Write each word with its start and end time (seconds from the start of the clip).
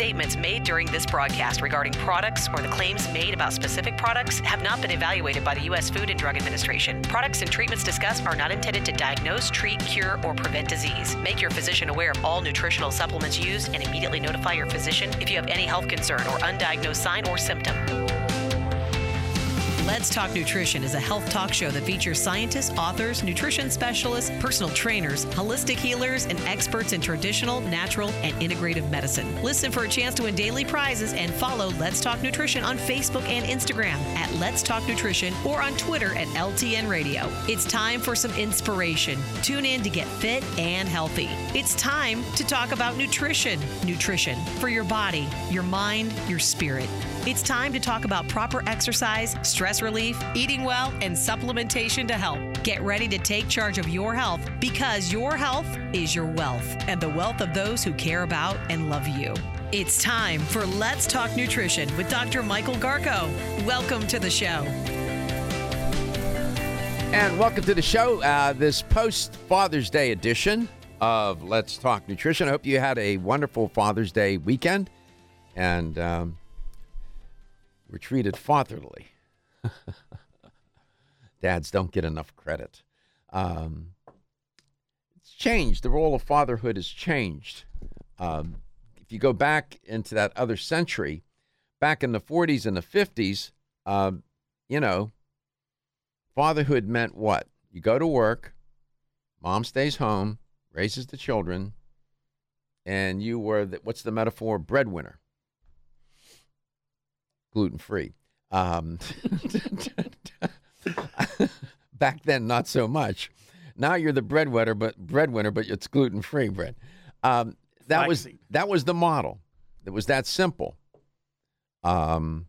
Statements 0.00 0.34
made 0.34 0.64
during 0.64 0.86
this 0.86 1.04
broadcast 1.04 1.60
regarding 1.60 1.92
products 1.92 2.48
or 2.54 2.62
the 2.62 2.68
claims 2.68 3.06
made 3.12 3.34
about 3.34 3.52
specific 3.52 3.98
products 3.98 4.40
have 4.40 4.62
not 4.62 4.80
been 4.80 4.90
evaluated 4.90 5.44
by 5.44 5.54
the 5.54 5.60
U.S. 5.64 5.90
Food 5.90 6.08
and 6.08 6.18
Drug 6.18 6.38
Administration. 6.38 7.02
Products 7.02 7.42
and 7.42 7.50
treatments 7.50 7.84
discussed 7.84 8.24
are 8.24 8.34
not 8.34 8.50
intended 8.50 8.82
to 8.86 8.92
diagnose, 8.92 9.50
treat, 9.50 9.78
cure, 9.80 10.18
or 10.24 10.32
prevent 10.32 10.70
disease. 10.70 11.16
Make 11.16 11.42
your 11.42 11.50
physician 11.50 11.90
aware 11.90 12.12
of 12.12 12.24
all 12.24 12.40
nutritional 12.40 12.90
supplements 12.90 13.38
used 13.38 13.74
and 13.74 13.82
immediately 13.82 14.20
notify 14.20 14.54
your 14.54 14.64
physician 14.64 15.10
if 15.20 15.28
you 15.30 15.36
have 15.36 15.48
any 15.48 15.64
health 15.64 15.86
concern 15.86 16.20
or 16.20 16.38
undiagnosed 16.38 16.96
sign 16.96 17.28
or 17.28 17.36
symptom. 17.36 17.76
Let's 19.90 20.08
Talk 20.08 20.32
Nutrition 20.34 20.84
is 20.84 20.94
a 20.94 21.00
health 21.00 21.28
talk 21.30 21.52
show 21.52 21.68
that 21.72 21.82
features 21.82 22.22
scientists, 22.22 22.70
authors, 22.78 23.24
nutrition 23.24 23.72
specialists, 23.72 24.30
personal 24.38 24.72
trainers, 24.72 25.26
holistic 25.26 25.78
healers, 25.78 26.26
and 26.26 26.38
experts 26.42 26.92
in 26.92 27.00
traditional, 27.00 27.60
natural, 27.62 28.10
and 28.22 28.32
integrative 28.36 28.88
medicine. 28.88 29.42
Listen 29.42 29.72
for 29.72 29.82
a 29.82 29.88
chance 29.88 30.14
to 30.14 30.22
win 30.22 30.36
daily 30.36 30.64
prizes 30.64 31.12
and 31.12 31.34
follow 31.34 31.70
Let's 31.70 32.00
Talk 32.00 32.22
Nutrition 32.22 32.62
on 32.62 32.78
Facebook 32.78 33.24
and 33.24 33.44
Instagram 33.44 33.96
at 34.14 34.32
Let's 34.34 34.62
Talk 34.62 34.86
Nutrition 34.86 35.34
or 35.44 35.60
on 35.60 35.76
Twitter 35.76 36.16
at 36.16 36.28
LTN 36.28 36.88
Radio. 36.88 37.28
It's 37.48 37.64
time 37.64 37.98
for 37.98 38.14
some 38.14 38.32
inspiration. 38.34 39.18
Tune 39.42 39.66
in 39.66 39.82
to 39.82 39.90
get 39.90 40.06
fit 40.06 40.44
and 40.56 40.88
healthy. 40.88 41.30
It's 41.52 41.74
time 41.74 42.22
to 42.36 42.46
talk 42.46 42.70
about 42.70 42.96
nutrition. 42.96 43.58
Nutrition 43.84 44.38
for 44.60 44.68
your 44.68 44.84
body, 44.84 45.26
your 45.50 45.64
mind, 45.64 46.14
your 46.28 46.38
spirit. 46.38 46.88
It's 47.26 47.42
time 47.42 47.74
to 47.74 47.78
talk 47.78 48.06
about 48.06 48.26
proper 48.28 48.66
exercise, 48.66 49.36
stress 49.42 49.82
relief, 49.82 50.18
eating 50.34 50.64
well, 50.64 50.90
and 51.02 51.14
supplementation 51.14 52.08
to 52.08 52.14
help. 52.14 52.38
Get 52.64 52.80
ready 52.80 53.06
to 53.08 53.18
take 53.18 53.46
charge 53.46 53.76
of 53.76 53.90
your 53.90 54.14
health 54.14 54.40
because 54.58 55.12
your 55.12 55.36
health 55.36 55.68
is 55.92 56.14
your 56.14 56.24
wealth 56.24 56.66
and 56.88 56.98
the 56.98 57.10
wealth 57.10 57.42
of 57.42 57.52
those 57.52 57.84
who 57.84 57.92
care 57.92 58.22
about 58.22 58.56
and 58.70 58.88
love 58.88 59.06
you. 59.06 59.34
It's 59.70 60.02
time 60.02 60.40
for 60.40 60.64
Let's 60.64 61.06
Talk 61.06 61.36
Nutrition 61.36 61.94
with 61.98 62.08
Dr. 62.08 62.42
Michael 62.42 62.76
Garko. 62.76 63.28
Welcome 63.66 64.06
to 64.06 64.18
the 64.18 64.30
show. 64.30 64.64
And 67.12 67.38
welcome 67.38 67.64
to 67.64 67.74
the 67.74 67.82
show, 67.82 68.22
uh, 68.22 68.54
this 68.54 68.80
post 68.80 69.36
Father's 69.46 69.90
Day 69.90 70.12
edition 70.12 70.70
of 71.02 71.44
Let's 71.44 71.76
Talk 71.76 72.08
Nutrition. 72.08 72.48
I 72.48 72.52
hope 72.52 72.64
you 72.64 72.80
had 72.80 72.98
a 72.98 73.18
wonderful 73.18 73.68
Father's 73.68 74.10
Day 74.10 74.38
weekend 74.38 74.88
and 75.54 75.98
um, 75.98 76.38
were 77.90 77.98
treated 77.98 78.36
fatherly. 78.36 79.08
Dads 81.42 81.70
don't 81.70 81.92
get 81.92 82.04
enough 82.04 82.34
credit. 82.36 82.82
Um, 83.32 83.94
it's 85.16 85.32
changed. 85.32 85.82
The 85.82 85.90
role 85.90 86.14
of 86.14 86.22
fatherhood 86.22 86.76
has 86.76 86.88
changed. 86.88 87.64
Um, 88.18 88.56
if 88.96 89.12
you 89.12 89.18
go 89.18 89.32
back 89.32 89.80
into 89.84 90.14
that 90.14 90.32
other 90.36 90.56
century, 90.56 91.22
back 91.80 92.02
in 92.02 92.12
the 92.12 92.20
40s 92.20 92.66
and 92.66 92.76
the 92.76 92.82
50s, 92.82 93.52
um, 93.86 94.22
you 94.68 94.80
know, 94.80 95.12
fatherhood 96.34 96.86
meant 96.86 97.14
what? 97.14 97.46
You 97.72 97.80
go 97.80 97.98
to 97.98 98.06
work, 98.06 98.54
mom 99.42 99.64
stays 99.64 99.96
home, 99.96 100.38
raises 100.72 101.06
the 101.06 101.16
children, 101.16 101.72
and 102.84 103.22
you 103.22 103.38
were, 103.38 103.64
the, 103.64 103.80
what's 103.82 104.02
the 104.02 104.12
metaphor? 104.12 104.58
Breadwinner. 104.58 105.19
Gluten 107.52 107.78
free. 107.78 108.14
Um, 108.52 108.98
back 111.92 112.22
then, 112.24 112.46
not 112.46 112.66
so 112.66 112.88
much. 112.88 113.30
Now 113.76 113.94
you're 113.94 114.12
the 114.12 114.22
breadwinner, 114.22 114.74
but 114.74 114.96
breadwinner, 114.98 115.50
but 115.50 115.68
it's 115.68 115.86
gluten 115.86 116.22
free 116.22 116.48
bread. 116.48 116.76
Um, 117.22 117.56
that 117.86 118.06
was 118.08 118.28
that 118.50 118.68
was 118.68 118.84
the 118.84 118.94
model. 118.94 119.40
It 119.84 119.90
was 119.90 120.06
that 120.06 120.26
simple. 120.26 120.76
Um, 121.82 122.46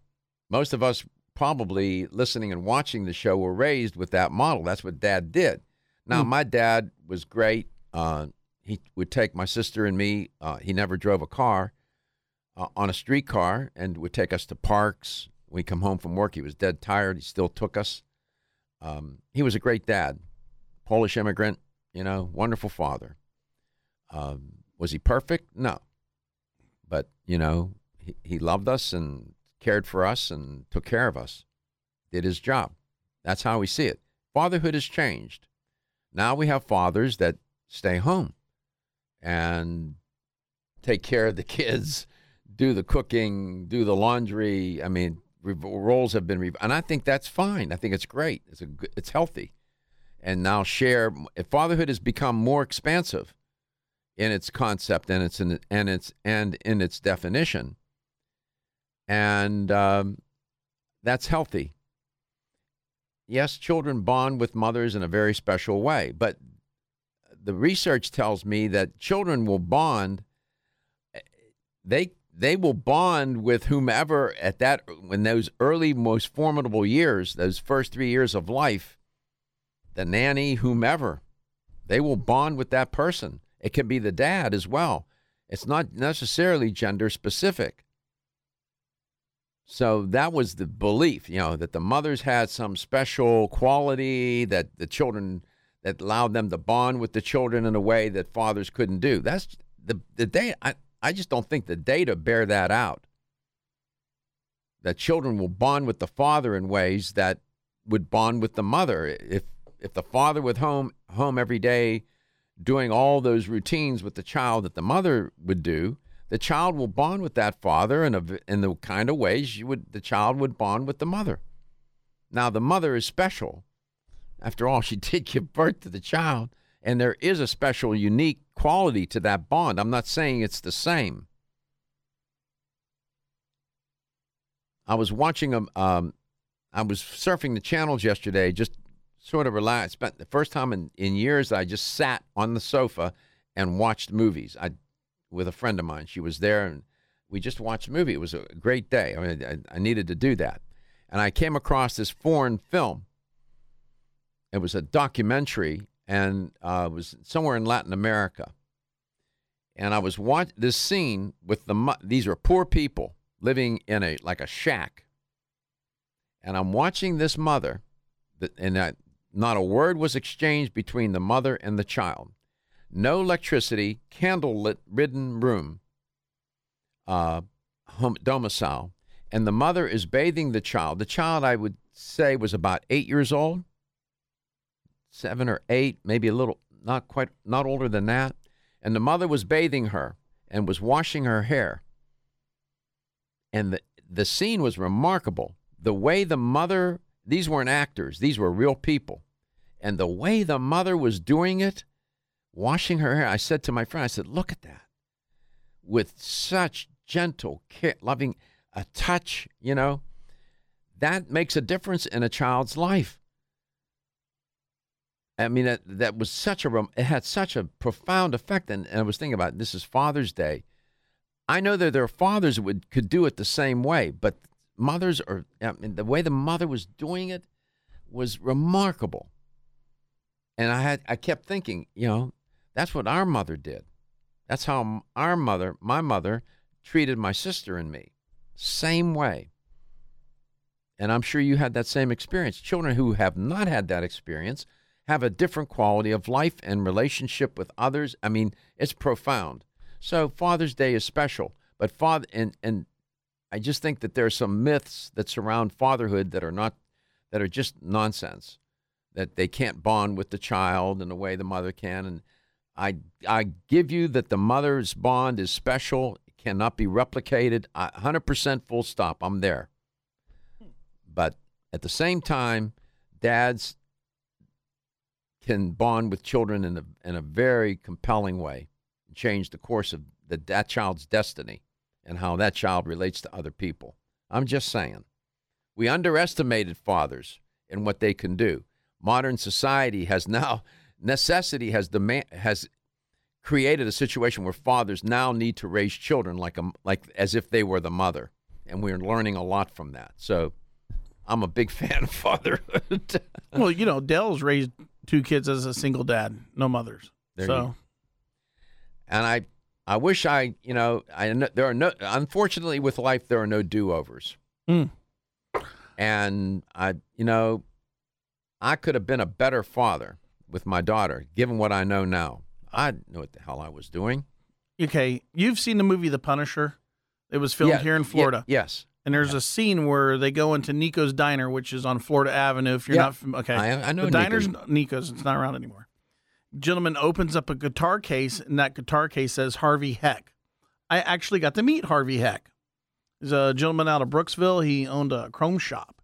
most 0.50 0.74
of 0.74 0.84
us 0.84 1.04
probably 1.34 2.08
listening 2.08 2.52
and 2.52 2.66
watching 2.66 3.06
the 3.06 3.14
show 3.14 3.38
were 3.38 3.54
raised 3.54 3.96
with 3.96 4.12
that 4.12 4.32
model. 4.32 4.64
That's 4.64 4.84
what 4.84 5.00
Dad 5.00 5.32
did. 5.32 5.62
Now, 6.06 6.24
Hmm. 6.24 6.30
my 6.30 6.44
dad 6.44 6.92
was 7.08 7.24
great. 7.26 7.70
Uh, 7.94 8.28
he 8.64 8.80
would 8.96 9.10
take 9.10 9.34
my 9.34 9.46
sister 9.46 9.86
and 9.86 9.98
me. 9.98 10.30
Uh, 10.42 10.58
he 10.58 10.74
never 10.74 10.98
drove 10.98 11.22
a 11.22 11.28
car 11.28 11.74
uh, 12.56 12.68
on 12.76 12.90
a 12.90 12.94
streetcar 12.94 13.72
and 13.76 13.98
would 13.98 14.14
take 14.14 14.34
us 14.34 14.46
to 14.48 14.56
parks. 14.56 15.30
We 15.50 15.64
come 15.64 15.82
home 15.82 15.98
from 15.98 16.16
work. 16.16 16.36
He 16.36 16.42
was 16.42 16.56
dead 16.56 16.82
tired. 16.82 17.18
He 17.18 17.22
still 17.22 17.50
took 17.50 17.78
us. 17.78 18.04
Um, 18.82 19.20
he 19.34 19.44
was 19.44 19.56
a 19.56 19.60
great 19.60 19.86
dad, 19.86 20.20
Polish 20.86 21.18
immigrant. 21.18 21.60
You 21.94 22.04
know, 22.04 22.30
wonderful 22.32 22.70
father. 22.70 23.18
Um, 24.12 24.54
was 24.78 24.92
he 24.92 24.98
perfect? 24.98 25.56
No, 25.56 25.80
but 26.88 27.10
you 27.26 27.38
know, 27.38 27.72
he, 27.98 28.16
he 28.24 28.40
loved 28.40 28.68
us 28.68 28.94
and 28.94 29.34
cared 29.60 29.86
for 29.86 30.06
us 30.06 30.32
and 30.32 30.66
took 30.72 30.86
care 30.86 31.08
of 31.08 31.18
us. 31.18 31.46
Did 32.12 32.24
his 32.24 32.40
job. 32.40 32.72
That's 33.24 33.44
how 33.44 33.60
we 33.60 33.68
see 33.68 33.86
it. 33.86 34.00
Fatherhood 34.34 34.74
has 34.74 34.86
changed. 34.86 35.48
Now 36.14 36.36
we 36.36 36.48
have 36.48 36.64
fathers 36.64 37.18
that 37.18 37.38
stay 37.68 37.98
home 37.98 38.34
and 39.22 39.96
take 40.82 41.04
care 41.04 41.28
of 41.28 41.36
the 41.36 41.44
kids, 41.58 42.08
do 42.56 42.74
the 42.74 42.84
cooking, 42.84 43.66
do 43.68 43.84
the 43.86 43.96
laundry. 43.96 44.84
I 44.84 44.88
mean, 44.88 45.22
roles 45.44 46.14
have 46.14 46.28
been, 46.28 46.40
re- 46.40 46.52
and 46.62 46.74
I 46.74 46.82
think 46.82 47.04
that's 47.04 47.28
fine. 47.28 47.72
I 47.72 47.76
think 47.76 47.94
it's 47.94 48.06
great. 48.06 48.44
It's 48.52 48.62
a, 48.62 48.68
it's 48.96 49.10
healthy, 49.12 49.54
and 50.20 50.44
now 50.44 50.64
share. 50.64 51.14
Fatherhood 51.50 51.90
has 51.90 52.00
become 52.00 52.36
more 52.36 52.62
expansive 52.62 53.34
in 54.18 54.32
its 54.32 54.50
concept 54.50 55.10
and 55.10 55.24
its 55.24 55.40
and 55.40 55.90
its 55.90 56.14
and 56.24 56.56
in 56.66 56.82
its 56.82 57.00
definition, 57.00 57.76
and 59.08 59.72
um, 59.72 60.18
that's 61.04 61.28
healthy. 61.28 61.74
Yes, 63.28 63.58
children 63.58 64.02
bond 64.02 64.42
with 64.42 64.56
mothers 64.56 64.94
in 64.94 65.02
a 65.02 65.08
very 65.08 65.34
special 65.34 65.82
way, 65.82 66.12
but 66.12 66.38
the 67.44 67.54
research 67.54 68.12
tells 68.12 68.44
me 68.44 68.68
that 68.68 69.00
children 69.00 69.46
will 69.46 69.58
bond 69.58 70.24
they 71.84 72.12
they 72.34 72.56
will 72.56 72.74
bond 72.74 73.44
with 73.44 73.66
whomever 73.66 74.34
at 74.42 74.60
that 74.60 74.84
when 75.06 75.24
those 75.24 75.50
early 75.60 75.94
most 75.94 76.34
formidable 76.34 76.86
years 76.86 77.34
those 77.34 77.60
first 77.60 77.92
3 77.94 78.10
years 78.10 78.34
of 78.34 78.50
life 78.50 78.98
the 79.94 80.06
nanny 80.06 80.56
whomever 80.56 81.22
they 81.92 82.00
will 82.00 82.16
bond 82.16 82.58
with 82.58 82.70
that 82.70 82.94
person. 82.94 83.42
It 83.60 83.74
can 83.74 83.86
be 83.86 84.00
the 84.00 84.14
dad 84.14 84.54
as 84.54 84.66
well. 84.66 85.08
It's 85.50 85.68
not 85.68 85.92
necessarily 85.94 86.72
gender 86.72 87.10
specific. 87.10 87.84
So 89.66 90.06
that 90.06 90.32
was 90.32 90.56
the 90.56 90.68
belief 90.68 91.30
you 91.30 91.40
know 91.40 91.58
that 91.58 91.74
the 91.74 91.82
mothers 91.82 92.22
had 92.22 92.50
some 92.50 92.78
special 92.78 93.50
quality 93.50 94.46
that 94.46 94.78
the 94.78 94.88
children 94.88 95.44
that 95.84 96.00
allowed 96.00 96.34
them 96.34 96.50
to 96.50 96.58
bond 96.58 97.02
with 97.02 97.12
the 97.12 97.22
children 97.22 97.66
in 97.66 97.76
a 97.76 97.82
way 97.82 98.08
that 98.08 98.34
fathers 98.34 98.70
couldn't 98.70 99.00
do. 99.00 99.20
That's 99.20 99.58
the 99.84 100.00
the 100.16 100.26
data 100.26 100.56
I, 100.62 100.76
I 101.02 101.14
just 101.14 101.30
don't 101.30 101.50
think 101.50 101.66
the 101.66 101.76
data 101.76 102.16
bear 102.16 102.46
that 102.46 102.72
out 102.72 103.06
that 104.84 104.98
children 104.98 105.38
will 105.38 105.48
bond 105.48 105.88
with 105.88 106.00
the 106.00 106.08
father 106.08 106.56
in 106.56 106.68
ways 106.68 107.14
that 107.14 107.40
would 107.86 108.10
bond 108.10 108.42
with 108.42 108.56
the 108.56 108.64
mother. 108.64 109.08
If 109.08 109.44
if 109.80 109.94
the 109.94 110.04
father 110.04 110.42
was 110.42 110.58
home 110.58 110.92
home 111.10 111.38
every 111.38 111.60
day 111.60 112.04
doing 112.62 112.92
all 112.92 113.22
those 113.22 113.48
routines 113.48 114.04
with 114.04 114.16
the 114.16 114.24
child 114.24 114.64
that 114.64 114.76
the 114.76 114.82
mother 114.82 115.32
would 115.44 115.64
do 115.64 115.98
the 116.32 116.38
child 116.38 116.78
will 116.78 116.88
bond 116.88 117.22
with 117.22 117.36
that 117.36 117.62
father 117.62 118.06
in 118.06 118.16
a 118.16 118.24
in 118.48 118.62
the 118.62 118.74
kind 118.76 119.10
of 119.10 119.18
ways 119.18 119.58
you 119.58 119.68
would 119.68 119.92
the 119.92 120.00
child 120.00 120.40
would 120.40 120.58
bond 120.58 120.88
with 120.88 121.00
the 121.00 121.06
mother. 121.06 121.40
Now 122.32 122.50
the 122.50 122.62
mother 122.62 122.96
is 122.96 123.06
special. 123.06 123.66
After 124.42 124.68
all 124.68 124.82
she 124.90 124.96
did 124.96 125.26
give 125.26 125.52
birth 125.52 125.82
to 125.82 125.90
the 125.90 126.00
child 126.00 126.50
and 126.82 127.00
there 127.00 127.18
is 127.20 127.40
a 127.40 127.48
special 127.48 127.94
unique 127.94 128.40
quality 128.62 129.06
to 129.06 129.20
that 129.20 129.50
bond 129.50 129.80
i'm 129.80 129.90
not 129.90 130.08
saying 130.08 130.42
it's 130.42 130.62
the 130.62 130.72
same 130.72 131.28
i 134.88 134.96
was 134.96 135.12
watching 135.12 135.54
a, 135.54 135.62
um, 135.76 136.14
I 136.74 136.82
was 136.84 137.02
surfing 137.02 137.54
the 137.54 137.60
channels 137.60 138.04
yesterday, 138.04 138.52
just 138.52 138.72
sort 139.20 139.48
of 139.48 139.54
relaxed. 139.54 139.94
Spent 139.94 140.18
the 140.18 140.26
first 140.26 140.52
time 140.52 140.72
in, 140.72 140.90
in 140.98 141.16
years 141.16 141.52
I 141.52 141.66
just 141.66 141.86
sat 141.96 142.24
on 142.36 142.54
the 142.54 142.60
sofa 142.60 143.14
and 143.56 143.80
watched 143.80 144.12
movies. 144.12 144.56
I 144.60 144.72
with 145.30 145.48
a 145.48 145.54
friend 145.54 145.80
of 145.80 145.86
mine. 145.86 146.06
She 146.06 146.20
was 146.20 146.40
there 146.40 146.66
and 146.66 146.84
we 147.30 147.40
just 147.40 147.60
watched 147.60 147.88
a 147.88 147.92
movie. 147.92 148.14
It 148.14 148.20
was 148.20 148.34
a 148.34 148.46
great 148.60 148.90
day. 148.90 149.16
I 149.18 149.22
mean, 149.22 149.44
I, 149.44 149.76
I 149.76 149.80
needed 149.80 150.08
to 150.08 150.16
do 150.16 150.36
that. 150.38 150.62
And 151.10 151.22
I 151.22 151.32
came 151.32 151.56
across 151.56 151.96
this 151.96 152.10
foreign 152.10 152.58
film. 152.58 153.06
It 154.52 154.58
was 154.58 154.76
a 154.76 154.82
documentary 154.82 155.88
and 156.12 156.52
uh, 156.62 156.90
was 156.92 157.16
somewhere 157.24 157.56
in 157.56 157.64
Latin 157.64 157.94
America. 157.94 158.52
And 159.78 159.94
I 159.94 160.00
was 160.00 160.20
watching 160.20 160.54
this 160.58 160.76
scene 160.76 161.32
with 161.44 161.66
the 161.68 161.98
these 162.04 162.28
are 162.28 162.36
poor 162.36 162.66
people 162.66 163.16
living 163.40 163.80
in 163.88 164.04
a 164.04 164.18
like 164.22 164.42
a 164.42 164.46
shack. 164.46 165.06
And 166.44 166.58
I'm 166.58 166.74
watching 166.74 167.18
this 167.18 167.38
mother, 167.38 167.82
that, 168.40 168.60
and 168.60 168.78
I, 168.78 168.94
not 169.32 169.56
a 169.56 169.62
word 169.62 169.98
was 169.98 170.14
exchanged 170.14 170.74
between 170.74 171.14
the 171.14 171.22
mother 171.22 171.56
and 171.56 171.80
the 171.80 171.86
child. 171.86 172.34
No 172.92 173.22
electricity, 173.22 174.02
candle 174.10 174.62
lit 174.62 174.80
ridden 174.92 175.40
room, 175.40 175.80
uh, 177.08 177.42
home, 177.88 178.18
domicile, 178.22 178.92
and 179.32 179.48
the 179.48 179.54
mother 179.54 179.88
is 179.88 180.06
bathing 180.06 180.52
the 180.52 180.60
child. 180.60 181.00
The 181.00 181.06
child, 181.06 181.46
I 181.46 181.56
would 181.56 181.78
say, 181.94 182.36
was 182.36 182.54
about 182.54 182.86
eight 182.90 183.08
years 183.08 183.32
old, 183.32 183.64
seven 185.12 185.48
or 185.50 185.62
eight, 185.70 186.00
maybe 186.04 186.28
a 186.28 186.34
little, 186.34 186.58
not 186.84 187.08
quite, 187.08 187.30
not 187.46 187.66
older 187.66 187.88
than 187.88 188.08
that. 188.08 188.36
And 188.82 188.96
the 188.96 189.00
mother 189.00 189.28
was 189.28 189.44
bathing 189.44 189.88
her 189.88 190.16
and 190.50 190.68
was 190.68 190.82
washing 190.82 191.26
her 191.26 191.44
hair. 191.44 191.84
And 193.54 193.74
the, 193.74 193.82
the 194.10 194.26
scene 194.26 194.62
was 194.62 194.78
remarkable. 194.78 195.56
The 195.80 195.94
way 195.94 196.24
the 196.24 196.38
mother, 196.38 197.00
these 197.26 197.50
weren't 197.50 197.70
actors, 197.70 198.20
these 198.20 198.40
were 198.40 198.52
real 198.52 198.76
people. 198.76 199.22
And 199.80 199.98
the 199.98 200.08
way 200.08 200.44
the 200.44 200.60
mother 200.60 200.96
was 200.96 201.20
doing 201.20 201.60
it, 201.60 201.84
washing 202.54 203.00
her 203.00 203.16
hair, 203.16 203.28
I 203.28 203.38
said 203.38 203.64
to 203.64 203.72
my 203.72 203.86
friend, 203.86 204.04
I 204.04 204.08
said, 204.08 204.28
look 204.28 204.52
at 204.52 204.62
that. 204.62 204.82
With 205.84 206.14
such 206.16 206.88
gentle, 207.06 207.64
loving, 208.02 208.36
a 208.74 208.86
touch, 208.94 209.48
you 209.60 209.76
know, 209.76 210.02
that 210.98 211.32
makes 211.32 211.56
a 211.56 211.62
difference 211.62 212.06
in 212.06 212.24
a 212.24 212.30
child's 212.30 212.78
life. 212.78 213.20
I 215.38 215.48
mean, 215.48 215.66
that, 215.66 215.82
that 215.86 216.18
was 216.18 216.30
such 216.30 216.66
a, 216.66 216.88
it 216.96 217.04
had 217.04 217.24
such 217.24 217.56
a 217.56 217.66
profound 217.66 218.36
effect. 218.36 218.70
And, 218.70 218.86
and 218.88 219.00
I 219.00 219.04
was 219.04 219.18
thinking 219.18 219.34
about 219.34 219.58
this 219.58 219.74
is 219.74 219.84
Father's 219.84 220.32
Day. 220.32 220.64
I 221.48 221.60
know 221.60 221.76
that 221.76 221.94
there 221.94 222.04
are 222.04 222.08
fathers 222.08 222.60
would, 222.60 222.90
could 222.92 223.10
do 223.10 223.26
it 223.26 223.38
the 223.38 223.46
same 223.46 223.84
way, 223.84 224.12
but 224.12 224.38
mothers 224.78 225.20
are, 225.22 225.46
I 225.62 225.74
mean, 225.74 225.96
the 225.96 226.06
way 226.06 226.22
the 226.22 226.30
mother 226.30 226.68
was 226.68 226.86
doing 226.86 227.30
it 227.30 227.44
was 228.10 228.40
remarkable. 228.40 229.30
And 230.58 230.72
I 230.72 230.82
had, 230.82 231.02
I 231.08 231.16
kept 231.16 231.46
thinking, 231.46 231.88
you 231.96 232.08
know, 232.08 232.34
that's 232.74 232.94
what 232.94 233.08
our 233.08 233.26
mother 233.26 233.58
did. 233.58 233.84
That's 234.48 234.66
how 234.66 235.04
our 235.16 235.36
mother, 235.36 235.76
my 235.80 236.02
mother, 236.02 236.44
treated 236.84 237.18
my 237.18 237.32
sister 237.32 237.78
and 237.78 237.92
me. 237.92 238.12
Same 238.56 239.14
way. 239.14 239.50
And 241.00 241.12
I'm 241.12 241.22
sure 241.22 241.42
you 241.42 241.58
had 241.58 241.74
that 241.74 241.88
same 241.88 242.12
experience. 242.12 242.62
Children 242.62 242.96
who 242.96 243.14
have 243.14 243.36
not 243.36 243.68
had 243.68 243.88
that 243.88 244.04
experience 244.04 244.66
have 245.08 245.24
a 245.24 245.30
different 245.30 245.70
quality 245.70 246.12
of 246.12 246.28
life 246.28 246.56
and 246.64 246.86
relationship 246.86 247.58
with 247.58 247.72
others. 247.78 248.16
I 248.22 248.30
mean, 248.30 248.54
it's 248.78 248.94
profound. 248.94 249.66
So 250.00 250.30
Father's 250.30 250.74
Day 250.74 250.94
is 250.94 251.04
special, 251.04 251.54
but 251.78 251.92
father 251.92 252.26
and 252.34 252.56
and 252.64 252.86
I 253.52 253.60
just 253.60 253.82
think 253.82 254.00
that 254.00 254.16
there 254.16 254.26
are 254.26 254.32
some 254.32 254.64
myths 254.64 255.12
that 255.16 255.30
surround 255.30 255.74
fatherhood 255.74 256.32
that 256.32 256.44
are 256.44 256.52
not 256.52 256.76
that 257.32 257.42
are 257.42 257.48
just 257.48 257.82
nonsense. 257.82 258.58
That 259.14 259.36
they 259.36 259.48
can't 259.48 259.84
bond 259.84 260.18
with 260.18 260.30
the 260.30 260.38
child 260.38 261.02
in 261.02 261.10
the 261.10 261.16
way 261.16 261.36
the 261.36 261.44
mother 261.44 261.72
can 261.72 262.06
and 262.06 262.22
I 262.76 262.96
I 263.28 263.50
give 263.68 263.92
you 263.92 264.08
that 264.10 264.30
the 264.30 264.38
mother's 264.38 264.94
bond 264.94 265.40
is 265.40 265.52
special, 265.52 266.18
cannot 266.38 266.78
be 266.78 266.88
replicated. 266.88 267.66
100% 267.76 268.62
full 268.68 268.84
stop. 268.84 269.22
I'm 269.22 269.42
there. 269.42 269.70
But 271.14 271.36
at 271.74 271.82
the 271.82 271.90
same 271.90 272.22
time, 272.22 272.74
dads 273.20 273.76
can 275.42 275.72
bond 275.72 276.12
with 276.12 276.24
children 276.24 276.64
in 276.64 276.78
a 276.78 276.84
in 277.04 277.16
a 277.16 277.22
very 277.22 277.76
compelling 277.76 278.40
way 278.40 278.68
and 279.08 279.16
change 279.16 279.50
the 279.50 279.58
course 279.58 279.94
of 279.94 280.02
the, 280.28 280.38
that 280.46 280.70
child's 280.70 281.06
destiny 281.06 281.62
and 282.06 282.20
how 282.20 282.36
that 282.36 282.56
child 282.56 282.88
relates 282.88 283.22
to 283.22 283.36
other 283.36 283.52
people. 283.52 283.96
I'm 284.30 284.46
just 284.46 284.70
saying. 284.70 285.04
We 285.76 285.88
underestimated 285.88 286.78
fathers 286.78 287.40
and 287.70 287.86
what 287.86 288.00
they 288.00 288.14
can 288.14 288.36
do. 288.36 288.64
Modern 289.02 289.38
society 289.38 290.06
has 290.06 290.28
now 290.28 290.64
necessity 291.02 291.72
has 291.72 291.88
demand 291.88 292.26
has 292.32 292.70
created 293.44 293.88
a 293.88 293.92
situation 293.92 294.44
where 294.44 294.54
fathers 294.54 295.04
now 295.04 295.32
need 295.32 295.56
to 295.58 295.68
raise 295.68 295.94
children 295.94 296.38
like 296.38 296.58
a, 296.58 296.72
like 296.84 297.10
as 297.16 297.34
if 297.34 297.50
they 297.50 297.64
were 297.64 297.80
the 297.80 297.90
mother, 297.90 298.32
and 298.68 298.84
we're 298.84 299.00
learning 299.00 299.36
a 299.36 299.44
lot 299.44 299.76
from 299.76 299.94
that. 299.94 300.12
So, 300.16 300.54
I'm 301.26 301.42
a 301.42 301.48
big 301.48 301.72
fan 301.80 302.04
of 302.04 302.12
fatherhood. 302.12 303.22
well, 303.52 303.72
you 303.72 303.86
know, 303.86 304.00
Dell's 304.00 304.44
raised 304.44 304.72
two 305.06 305.22
kids 305.24 305.48
as 305.50 305.66
a 305.66 305.74
single 305.74 306.04
dad, 306.04 306.38
no 306.56 306.68
mothers. 306.70 307.12
There 307.36 307.48
so, 307.48 307.62
you- 307.62 307.76
and 309.08 309.26
I 309.26 309.46
I 309.88 309.98
wish 309.98 310.26
I 310.26 310.56
you 310.64 310.74
know 310.74 311.04
I 311.16 311.34
know, 311.34 311.48
there 311.54 311.66
are 311.66 311.74
no 311.74 311.92
unfortunately 312.00 312.80
with 312.80 312.98
life 312.98 313.28
there 313.28 313.40
are 313.40 313.48
no 313.48 313.62
do 313.64 313.92
overs. 313.92 314.38
Mm. 314.70 314.90
And 315.98 316.64
I 316.74 316.96
you 317.16 317.26
know 317.26 317.64
I 318.60 318.76
could 318.76 318.96
have 318.96 319.06
been 319.08 319.20
a 319.20 319.26
better 319.26 319.64
father 319.64 320.18
with 320.50 320.66
my 320.66 320.82
daughter 320.82 321.26
given 321.36 321.58
what 321.58 321.72
I 321.72 321.84
know 321.84 322.06
now. 322.06 322.42
I 322.74 322.92
know 322.92 323.20
what 323.22 323.34
the 323.34 323.42
hell 323.42 323.60
I 323.60 323.70
was 323.70 323.90
doing. 323.90 324.26
okay, 324.82 325.22
you've 325.34 325.60
seen 325.60 325.78
the 325.78 325.84
movie 325.84 326.10
The 326.10 326.20
Punisher. 326.20 326.76
It 327.32 327.38
was 327.38 327.54
filmed 327.54 327.72
Yeah, 327.74 327.80
here 327.80 327.96
in 327.96 328.04
Florida. 328.04 328.44
yes. 328.48 328.86
And 329.06 329.14
there's 329.16 329.34
a 329.34 329.42
scene 329.42 329.88
where 329.88 330.18
they 330.18 330.30
go 330.32 330.54
into 330.54 330.74
Nico's 330.74 331.12
Diner, 331.14 331.50
which 331.50 331.74
is 331.74 331.86
on 331.86 331.98
Florida 332.00 332.32
Avenue. 332.32 332.76
If 332.76 332.88
you're 332.88 332.98
Yeah. 332.98 333.04
not 333.06 333.16
fam- 333.16 333.36
okay, 333.36 333.56
I- 333.56 333.90
I 333.90 333.92
know 333.94 334.06
the 334.06 334.12
diner's 334.12 334.48
Nico's. 334.48 334.68
Nico's. 334.68 335.10
It's 335.10 335.24
not 335.24 335.36
around 335.38 335.56
anymore. 335.56 335.88
Gentleman 336.60 336.96
opens 336.98 337.36
up 337.36 337.50
a 337.50 337.56
guitar 337.56 338.00
case, 338.00 338.40
and 338.40 338.60
that 338.60 338.76
guitar 338.76 339.08
case 339.10 339.34
says 339.34 339.56
Harvey 339.58 339.94
Heck. 339.94 340.34
I 340.90 341.00
actually 341.00 341.40
got 341.40 341.56
to 341.56 341.64
meet 341.64 341.86
Harvey 341.86 342.18
Heck. 342.18 342.52
He's 343.20 343.32
a 343.32 343.54
gentleman 343.54 343.88
out 343.88 344.02
of 344.02 344.10
Brooksville. 344.10 344.64
He 344.66 344.86
owned 344.86 345.12
a 345.14 345.30
chrome 345.30 345.58
shop, 345.58 346.02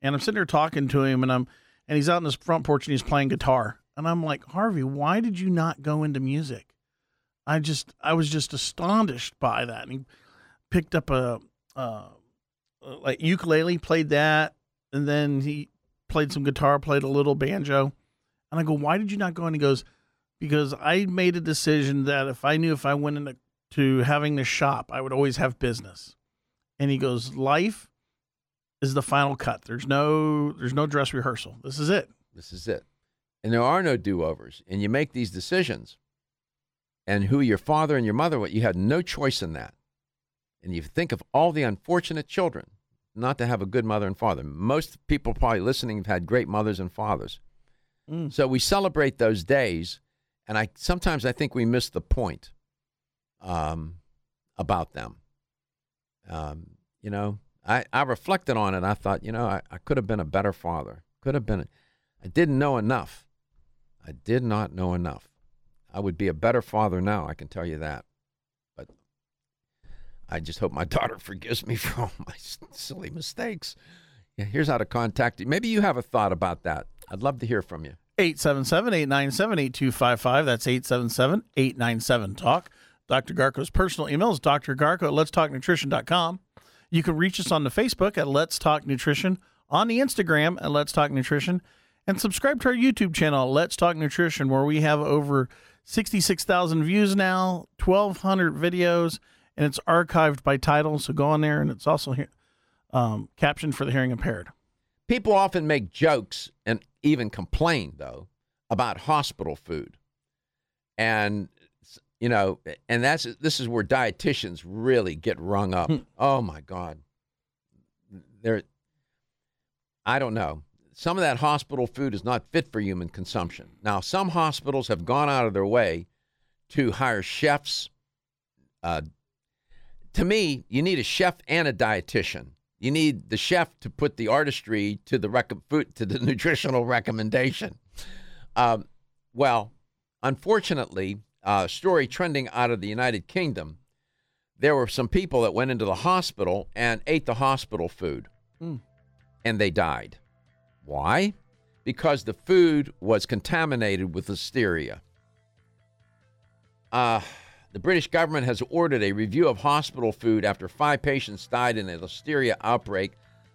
and 0.00 0.14
I'm 0.14 0.20
sitting 0.20 0.36
there 0.36 0.44
talking 0.46 0.88
to 0.88 1.02
him, 1.04 1.22
and 1.22 1.32
I'm 1.32 1.46
and 1.88 1.96
he's 1.96 2.08
out 2.08 2.18
in 2.18 2.24
his 2.24 2.36
front 2.36 2.64
porch 2.64 2.86
and 2.86 2.92
he's 2.92 3.02
playing 3.02 3.28
guitar, 3.28 3.80
and 3.96 4.06
I'm 4.06 4.22
like, 4.22 4.44
Harvey, 4.46 4.84
why 4.84 5.18
did 5.20 5.40
you 5.40 5.50
not 5.50 5.82
go 5.82 6.04
into 6.04 6.20
music? 6.20 6.68
I 7.46 7.58
just 7.58 7.92
I 8.00 8.12
was 8.12 8.30
just 8.30 8.52
astonished 8.54 9.34
by 9.40 9.64
that. 9.64 9.82
And 9.82 9.92
he 9.92 10.00
picked 10.70 10.94
up 10.94 11.10
a 11.10 11.40
uh, 11.74 12.04
Uh, 12.84 12.98
like 12.98 13.20
ukulele, 13.20 13.78
played 13.78 14.08
that, 14.10 14.54
and 14.92 15.06
then 15.06 15.40
he 15.42 15.68
played 16.08 16.32
some 16.32 16.44
guitar, 16.44 16.78
played 16.78 17.02
a 17.02 17.08
little 17.08 17.34
banjo. 17.34 17.92
And 18.50 18.60
I 18.60 18.62
go, 18.64 18.72
why 18.72 18.98
did 18.98 19.12
you 19.12 19.18
not 19.18 19.34
go? 19.34 19.44
And 19.44 19.54
he 19.54 19.60
goes, 19.60 19.84
because 20.40 20.74
I 20.80 21.06
made 21.06 21.36
a 21.36 21.40
decision 21.40 22.04
that 22.04 22.26
if 22.26 22.44
I 22.44 22.56
knew 22.56 22.72
if 22.72 22.84
I 22.84 22.94
went 22.94 23.16
into 23.16 23.36
to 23.72 23.98
having 23.98 24.34
the 24.34 24.44
shop, 24.44 24.90
I 24.92 25.00
would 25.00 25.12
always 25.12 25.36
have 25.36 25.58
business. 25.58 26.16
And 26.78 26.90
he 26.90 26.98
goes, 26.98 27.34
life 27.36 27.88
is 28.82 28.94
the 28.94 29.02
final 29.02 29.36
cut. 29.36 29.62
There's 29.62 29.86
no 29.86 30.52
there's 30.52 30.72
no 30.72 30.86
dress 30.86 31.12
rehearsal. 31.12 31.58
This 31.62 31.78
is 31.78 31.90
it. 31.90 32.10
This 32.34 32.52
is 32.52 32.66
it. 32.66 32.84
And 33.44 33.52
there 33.52 33.62
are 33.62 33.82
no 33.82 33.96
do 33.96 34.22
overs. 34.24 34.62
And 34.66 34.82
you 34.82 34.88
make 34.88 35.12
these 35.12 35.30
decisions. 35.30 35.98
And 37.06 37.24
who 37.24 37.40
your 37.40 37.58
father 37.58 37.96
and 37.96 38.04
your 38.04 38.14
mother 38.14 38.38
were, 38.38 38.48
you 38.48 38.62
had 38.62 38.76
no 38.76 39.02
choice 39.02 39.42
in 39.42 39.52
that. 39.54 39.74
And 40.62 40.74
you 40.74 40.82
think 40.82 41.12
of 41.12 41.22
all 41.32 41.52
the 41.52 41.62
unfortunate 41.62 42.28
children 42.28 42.70
not 43.14 43.38
to 43.38 43.46
have 43.46 43.62
a 43.62 43.66
good 43.66 43.84
mother 43.84 44.06
and 44.06 44.16
father. 44.16 44.44
Most 44.44 45.04
people 45.06 45.34
probably 45.34 45.60
listening 45.60 45.98
have 45.98 46.06
had 46.06 46.26
great 46.26 46.48
mothers 46.48 46.78
and 46.78 46.92
fathers. 46.92 47.40
Mm. 48.10 48.32
So 48.32 48.46
we 48.46 48.58
celebrate 48.58 49.18
those 49.18 49.44
days. 49.44 50.00
And 50.46 50.58
I 50.58 50.68
sometimes 50.76 51.24
I 51.24 51.32
think 51.32 51.54
we 51.54 51.64
miss 51.64 51.88
the 51.90 52.00
point 52.00 52.50
um, 53.40 53.96
about 54.56 54.92
them. 54.92 55.16
Um, 56.28 56.76
you 57.02 57.10
know, 57.10 57.38
I, 57.66 57.84
I 57.92 58.02
reflected 58.02 58.56
on 58.56 58.74
it. 58.74 58.82
I 58.82 58.94
thought, 58.94 59.24
you 59.24 59.32
know, 59.32 59.46
I, 59.46 59.60
I 59.70 59.78
could 59.78 59.96
have 59.96 60.06
been 60.06 60.20
a 60.20 60.24
better 60.24 60.52
father. 60.52 61.02
Could 61.20 61.34
have 61.34 61.46
been. 61.46 61.68
I 62.22 62.28
didn't 62.28 62.58
know 62.58 62.78
enough. 62.78 63.26
I 64.06 64.12
did 64.12 64.42
not 64.42 64.72
know 64.72 64.94
enough. 64.94 65.28
I 65.92 66.00
would 66.00 66.16
be 66.16 66.28
a 66.28 66.34
better 66.34 66.62
father 66.62 67.00
now. 67.00 67.26
I 67.26 67.34
can 67.34 67.48
tell 67.48 67.66
you 67.66 67.78
that. 67.78 68.04
I 70.30 70.40
just 70.40 70.58
hope 70.58 70.72
my 70.72 70.84
daughter 70.96 71.18
forgives 71.18 71.66
me 71.66 71.76
for 71.76 72.02
all 72.02 72.12
my 72.26 72.34
silly 72.36 73.10
mistakes. 73.10 73.76
Yeah, 74.36 74.44
here's 74.44 74.68
how 74.68 74.78
to 74.78 74.84
contact 74.84 75.40
you. 75.40 75.46
Maybe 75.46 75.68
you 75.68 75.80
have 75.80 75.96
a 75.96 76.02
thought 76.02 76.32
about 76.32 76.62
that. 76.62 76.86
I'd 77.10 77.22
love 77.22 77.38
to 77.40 77.46
hear 77.46 77.62
from 77.62 77.84
you. 77.84 77.94
877 78.18 78.94
897 78.94 79.58
8255. 79.58 80.46
That's 80.46 80.66
877 80.66 81.42
897 81.56 82.34
Talk. 82.34 82.70
Dr. 83.08 83.34
Garko's 83.34 83.70
personal 83.70 84.08
email 84.08 84.30
is 84.30 84.38
drgarko 84.38 85.02
at 85.02 85.10
letstalknutrition.com. 85.10 86.40
You 86.90 87.02
can 87.02 87.16
reach 87.16 87.40
us 87.40 87.50
on 87.50 87.64
the 87.64 87.70
Facebook 87.70 88.16
at 88.16 88.28
Let's 88.28 88.58
Talk 88.58 88.86
Nutrition, 88.86 89.38
on 89.68 89.88
the 89.88 89.98
Instagram 89.98 90.58
at 90.60 90.70
Let's 90.70 90.92
Talk 90.92 91.10
Nutrition 91.10 91.60
and 92.06 92.20
subscribe 92.20 92.60
to 92.62 92.68
our 92.68 92.74
YouTube 92.74 93.14
channel, 93.14 93.52
Let's 93.52 93.76
Talk 93.76 93.96
Nutrition, 93.96 94.48
where 94.48 94.64
we 94.64 94.80
have 94.80 95.00
over 95.00 95.48
66,000 95.84 96.84
views 96.84 97.14
now, 97.14 97.66
1,200 97.84 98.54
videos, 98.54 99.18
and 99.60 99.66
it's 99.66 99.78
archived 99.86 100.42
by 100.42 100.56
title. 100.56 100.98
So 100.98 101.12
go 101.12 101.26
on 101.26 101.42
there, 101.42 101.60
and 101.60 101.70
it's 101.70 101.86
also 101.86 102.12
here, 102.12 102.30
um, 102.94 103.28
captioned 103.36 103.76
for 103.76 103.84
the 103.84 103.92
hearing 103.92 104.10
impaired. 104.10 104.48
People 105.06 105.34
often 105.34 105.66
make 105.66 105.90
jokes 105.90 106.50
and 106.64 106.80
even 107.02 107.28
complain, 107.28 107.92
though, 107.98 108.28
about 108.70 109.00
hospital 109.00 109.54
food. 109.54 109.98
And, 110.96 111.50
you 112.20 112.30
know, 112.30 112.58
and 112.88 113.04
that's 113.04 113.24
this 113.24 113.60
is 113.60 113.68
where 113.68 113.84
dietitians 113.84 114.62
really 114.64 115.14
get 115.14 115.38
rung 115.38 115.74
up. 115.74 115.90
oh, 116.16 116.40
my 116.40 116.62
God. 116.62 116.96
They're, 118.40 118.62
I 120.06 120.18
don't 120.18 120.32
know. 120.32 120.62
Some 120.94 121.18
of 121.18 121.22
that 121.22 121.36
hospital 121.36 121.86
food 121.86 122.14
is 122.14 122.24
not 122.24 122.50
fit 122.50 122.72
for 122.72 122.80
human 122.80 123.10
consumption. 123.10 123.68
Now, 123.82 124.00
some 124.00 124.30
hospitals 124.30 124.88
have 124.88 125.04
gone 125.04 125.28
out 125.28 125.44
of 125.44 125.52
their 125.52 125.66
way 125.66 126.06
to 126.70 126.92
hire 126.92 127.20
chefs. 127.20 127.90
Uh, 128.82 129.02
to 130.14 130.24
me, 130.24 130.64
you 130.68 130.82
need 130.82 130.98
a 130.98 131.02
chef 131.04 131.36
and 131.48 131.66
a 131.68 131.72
dietitian. 131.72 132.48
You 132.78 132.90
need 132.90 133.28
the 133.30 133.36
chef 133.36 133.78
to 133.80 133.90
put 133.90 134.16
the 134.16 134.28
artistry 134.28 134.98
to 135.06 135.18
the 135.18 135.28
rec- 135.28 135.52
food, 135.68 135.94
to 135.96 136.06
the 136.06 136.18
nutritional 136.24 136.84
recommendation. 136.84 137.76
Um, 138.56 138.86
well, 139.34 139.72
unfortunately, 140.22 141.18
uh, 141.44 141.66
story 141.68 142.06
trending 142.06 142.48
out 142.48 142.70
of 142.70 142.80
the 142.80 142.88
United 142.88 143.26
Kingdom, 143.26 143.78
there 144.58 144.74
were 144.76 144.86
some 144.86 145.08
people 145.08 145.42
that 145.42 145.54
went 145.54 145.70
into 145.70 145.84
the 145.84 145.94
hospital 145.96 146.68
and 146.74 147.00
ate 147.06 147.26
the 147.26 147.34
hospital 147.34 147.88
food, 147.88 148.28
Mm. 148.62 148.80
and 149.44 149.58
they 149.58 149.70
died. 149.70 150.18
Why? 150.84 151.32
Because 151.84 152.24
the 152.24 152.34
food 152.34 152.92
was 153.00 153.24
contaminated 153.24 154.14
with 154.14 154.26
listeria. 154.26 155.00
Uh, 156.92 157.20
the 157.72 157.78
British 157.78 158.08
government 158.08 158.46
has 158.46 158.62
ordered 158.68 159.02
a 159.02 159.12
review 159.12 159.48
of 159.48 159.58
hospital 159.58 160.12
food 160.12 160.44
after 160.44 160.68
five 160.68 161.02
patients 161.02 161.46
died 161.46 161.76
in 161.76 161.88
a 161.88 161.98
listeria 161.98 162.56
outbreak 162.62 163.12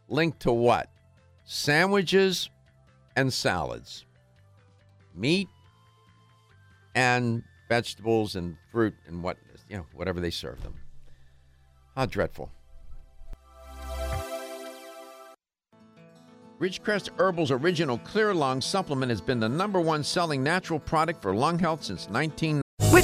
linked 0.07 0.39
to 0.41 0.51
what? 0.51 0.89
Sandwiches 1.43 2.49
and 3.15 3.31
salads, 3.31 4.05
meat 5.13 5.47
and 6.95 7.43
vegetables 7.67 8.35
and 8.35 8.55
fruit 8.71 8.93
and 9.07 9.21
what 9.21 9.37
you 9.69 9.77
know 9.77 9.85
whatever 9.93 10.19
they 10.19 10.31
serve 10.31 10.61
them. 10.63 10.75
How 11.95 12.05
dreadful. 12.05 12.51
Ridgecrest 16.59 17.09
Herbal's 17.17 17.51
original 17.51 17.97
Clear 17.99 18.33
Lung 18.33 18.61
supplement 18.61 19.09
has 19.09 19.19
been 19.19 19.41
the 19.41 19.49
number 19.49 19.81
one 19.81 20.03
selling 20.03 20.41
natural 20.41 20.79
product 20.79 21.21
for 21.21 21.35
lung 21.35 21.59
health 21.59 21.83
since 21.83 22.09
19. 22.09 22.61